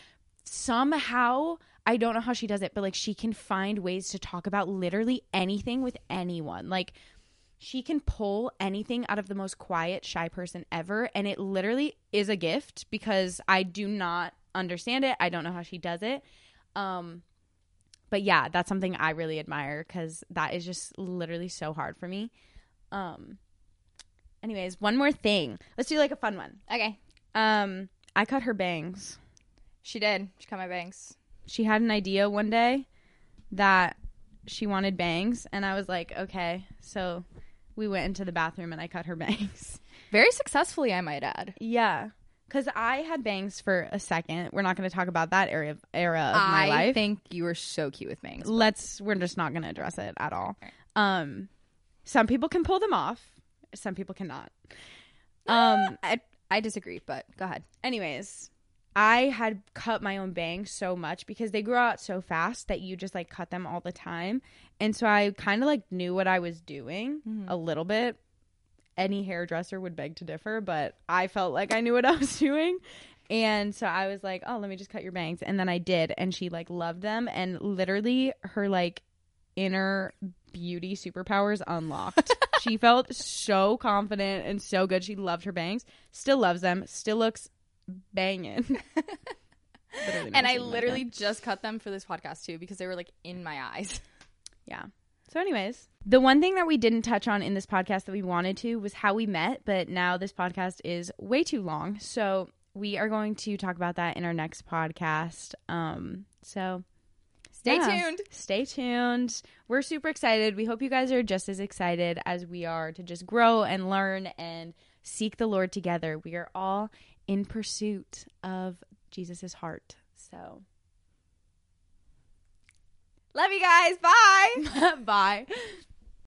somehow 0.45 1.59
I 1.89 1.97
don't 1.97 2.13
know 2.13 2.21
how 2.21 2.35
she 2.35 2.47
does 2.47 2.61
it, 2.61 2.73
but 2.75 2.83
like 2.83 2.95
she 2.95 3.15
can 3.15 3.33
find 3.33 3.79
ways 3.79 4.09
to 4.11 4.19
talk 4.19 4.47
about 4.47 4.69
literally 4.69 5.23
anything 5.33 5.81
with 5.81 5.97
anyone. 6.11 6.69
Like 6.69 6.93
she 7.57 7.81
can 7.81 8.01
pull 8.01 8.53
anything 8.61 9.07
out 9.09 9.19
of 9.19 9.27
the 9.27 9.35
most 9.35 9.57
quiet, 9.57 10.05
shy 10.05 10.29
person 10.29 10.67
ever. 10.71 11.09
And 11.15 11.27
it 11.27 11.39
literally 11.39 11.95
is 12.13 12.29
a 12.29 12.37
gift 12.37 12.85
because 12.91 13.41
I 13.49 13.63
do 13.63 13.89
not 13.89 14.35
understand 14.55 15.07
it. 15.07 15.17
I 15.19 15.31
don't 15.31 15.45
know 15.45 15.51
how 15.51 15.63
she 15.63 15.79
does 15.79 16.03
it. 16.03 16.23
Um, 16.77 17.23
but 18.11 18.21
yeah, 18.21 18.49
that's 18.51 18.69
something 18.69 18.95
I 18.95 19.13
really 19.13 19.39
admire 19.39 19.83
because 19.89 20.23
that 20.29 20.53
is 20.53 20.67
just 20.67 20.99
literally 20.99 21.49
so 21.49 21.73
hard 21.73 21.97
for 21.97 22.07
me. 22.07 22.31
Um, 22.93 23.39
anyways, 24.43 24.79
one 24.79 24.99
more 24.99 25.11
thing. 25.11 25.59
Let's 25.79 25.89
do 25.89 25.97
like 25.97 26.13
a 26.13 26.17
fun 26.17 26.37
one. 26.37 26.59
Okay. 26.71 26.99
Um, 27.35 27.89
I 28.15 28.27
cut 28.27 28.43
her 28.43 28.53
bangs. 28.53 29.17
She 29.81 29.99
did. 29.99 30.29
She 30.39 30.47
cut 30.47 30.59
my 30.59 30.69
bangs. 30.69 31.18
She 31.49 31.65
had 31.65 31.83
an 31.83 31.91
idea 31.91 32.31
one 32.31 32.51
day 32.51 32.87
that 33.53 33.97
she 34.47 34.67
wanted 34.67 34.97
bangs, 34.97 35.47
and 35.53 35.65
I 35.67 35.75
was 35.75 35.89
like, 35.89 36.13
okay. 36.17 36.65
So 36.81 37.25
we 37.75 37.89
went 37.89 38.07
into 38.07 38.25
the 38.25 38.33
bathroom 38.33 38.73
and 38.73 38.81
I 38.81 38.87
cut 38.89 39.07
her 39.07 39.17
bangs. 39.25 39.81
Very 40.13 40.31
successfully, 40.31 40.93
I 40.95 41.01
might 41.01 41.23
add. 41.25 41.55
yeah. 41.61 42.11
Cause 42.51 42.67
I 42.75 42.99
had 43.03 43.23
bangs 43.23 43.61
for 43.61 43.91
a 43.93 43.99
second. 43.99 44.49
We're 44.55 44.63
not 44.63 44.75
going 44.75 44.89
to 44.89 44.95
talk 44.97 45.09
about 45.09 45.33
that 45.33 45.51
area 45.51 45.73
of, 45.73 45.85
era 45.93 46.33
of 46.35 46.51
my 46.51 46.67
life. 46.69 46.79
I 46.89 46.93
think 46.95 47.19
you 47.29 47.45
were 47.45 47.55
so 47.55 47.91
cute 47.91 48.09
with 48.09 48.23
bangs. 48.23 48.47
let's 48.47 49.03
we're 49.03 49.17
just 49.17 49.37
not 49.37 49.53
going 49.53 49.65
to 49.65 49.69
address 49.69 49.99
it 49.99 50.15
at 50.17 50.33
all 50.33 50.57
um 50.97 51.51
some 52.05 52.27
people 52.27 52.49
can 52.49 52.65
pull 52.65 52.79
them 52.79 52.95
off 52.95 53.21
some 53.75 53.95
people 53.95 54.15
cannot 54.15 54.51
um 55.47 55.99
I, 56.03 56.21
I 56.51 56.61
disagree, 56.61 57.03
but 57.05 57.27
go 57.37 57.45
ahead. 57.45 57.65
anyways 57.85 58.49
i 58.99 59.29
had 59.29 59.63
cut 59.75 60.03
my 60.03 60.17
own 60.17 60.33
bangs 60.33 60.73
so 60.73 60.97
much 60.97 61.25
because 61.25 61.53
they 61.53 61.63
grew 61.63 61.77
out 61.77 62.01
so 62.01 62.21
fast 62.21 62.67
that 62.67 62.81
you 62.81 62.97
just 62.97 63.15
like 63.15 63.31
cut 63.31 63.49
them 63.49 63.65
all 63.65 63.79
the 63.79 63.93
time. 63.93 64.43
And 64.81 64.95
so 64.95 65.07
i 65.07 65.33
kind 65.39 65.63
of 65.63 65.69
like 65.69 65.85
knew 65.93 66.17
what 66.17 66.27
i 66.27 66.41
was 66.41 66.61
doing 66.61 67.21
mm-hmm. 67.27 67.49
a 67.49 67.55
little 67.55 67.85
bit. 67.85 68.17
Any 68.97 69.23
hairdresser 69.23 69.81
would 69.81 69.95
beg 69.95 70.17
to 70.17 70.25
differ 70.25 70.61
but 70.61 70.97
i 71.09 71.29
felt 71.29 71.55
like 71.55 71.73
i 71.73 71.81
knew 71.81 71.93
what 71.93 72.05
i 72.05 72.17
was 72.17 72.39
doing. 72.41 72.79
And 73.31 73.73
so 73.73 73.87
i 73.87 74.09
was 74.09 74.25
like 74.25 74.43
oh 74.49 74.59
let 74.59 74.69
me 74.69 74.75
just 74.75 74.91
cut 74.91 75.05
your 75.05 75.13
bangs 75.13 75.43
and 75.43 75.61
then 75.61 75.69
i 75.69 75.79
did 75.79 76.13
and 76.19 76.35
she 76.35 76.49
like 76.49 76.69
loved 76.69 77.01
them. 77.01 77.29
And 77.33 77.61
literally 77.61 78.33
her 78.41 78.69
like 78.69 79.03
inner 79.55 80.13
beauty 80.53 80.97
superpowers 80.97 81.63
unlocked. 81.67 82.35
She 82.61 82.77
felt 82.77 83.15
so 83.15 83.77
confident 83.77 84.45
and 84.45 84.61
so 84.61 84.89
good. 84.89 85.05
She 85.05 85.15
loved 85.15 85.45
her 85.45 85.53
bangs 85.53 85.85
still 86.11 86.39
loves 86.39 86.61
them 86.61 86.83
still 86.87 87.17
looks 87.17 87.49
banging 88.13 88.65
And 90.35 90.47
I 90.47 90.59
literally 90.59 91.01
again. 91.01 91.13
just 91.15 91.43
cut 91.43 91.63
them 91.63 91.79
for 91.79 91.91
this 91.91 92.05
podcast 92.05 92.45
too 92.45 92.59
because 92.59 92.77
they 92.79 92.87
were 92.87 92.95
like 92.97 93.11
in 93.25 93.43
my 93.43 93.61
eyes. 93.75 94.01
Yeah. 94.67 94.83
So, 95.33 95.41
anyways, 95.41 95.89
the 96.05 96.21
one 96.21 96.43
thing 96.43 96.57
that 96.57 96.67
we 96.67 96.77
didn't 96.77 97.01
touch 97.01 97.27
on 97.27 97.41
in 97.41 97.55
this 97.55 97.65
podcast 97.65 98.05
that 98.05 98.13
we 98.13 98.21
wanted 98.21 98.59
to 98.59 98.77
was 98.77 98.93
how 98.93 99.15
we 99.15 99.25
met, 99.25 99.63
but 99.65 99.89
now 99.89 100.19
this 100.19 100.31
podcast 100.31 100.83
is 100.85 101.11
way 101.19 101.43
too 101.43 101.63
long. 101.63 101.99
So, 102.01 102.51
we 102.75 102.99
are 102.99 103.09
going 103.09 103.35
to 103.37 103.57
talk 103.57 103.77
about 103.77 103.97
that 103.97 104.19
in 104.19 104.27
our 104.27 104.35
next 104.35 104.67
podcast. 104.67 105.55
Um, 105.71 106.27
so 106.43 106.85
Stay 107.51 107.77
Yeah. 107.77 108.03
tuned. 108.03 108.21
Stay 108.31 108.65
tuned. 108.67 109.41
We're 109.69 109.81
super 109.81 110.09
excited. 110.11 110.55
We 110.55 110.67
hope 110.67 110.83
you 110.83 110.91
guys 110.91 111.11
are 111.13 111.23
just 111.23 111.49
as 111.49 111.61
excited 111.61 112.19
as 112.27 112.45
we 112.47 112.67
are 112.67 112.93
to 112.93 113.03
just 113.03 113.25
grow 113.25 113.65
and 113.65 113.89
learn 113.89 114.27
and 114.39 114.75
seek 115.03 115.39
the 115.39 115.47
Lord 115.47 115.73
together. 115.73 116.19
We 116.19 116.35
are 116.35 116.51
all 116.55 116.91
in 117.29 117.45
pursuit 117.45 118.25
of 118.43 118.83
Jesus' 119.11 119.53
heart. 119.55 119.95
So, 120.17 120.63
Love 123.35 123.53
you 123.53 123.61
guys. 123.61 123.97
Bye. 123.99 124.95
bye. 125.05 125.47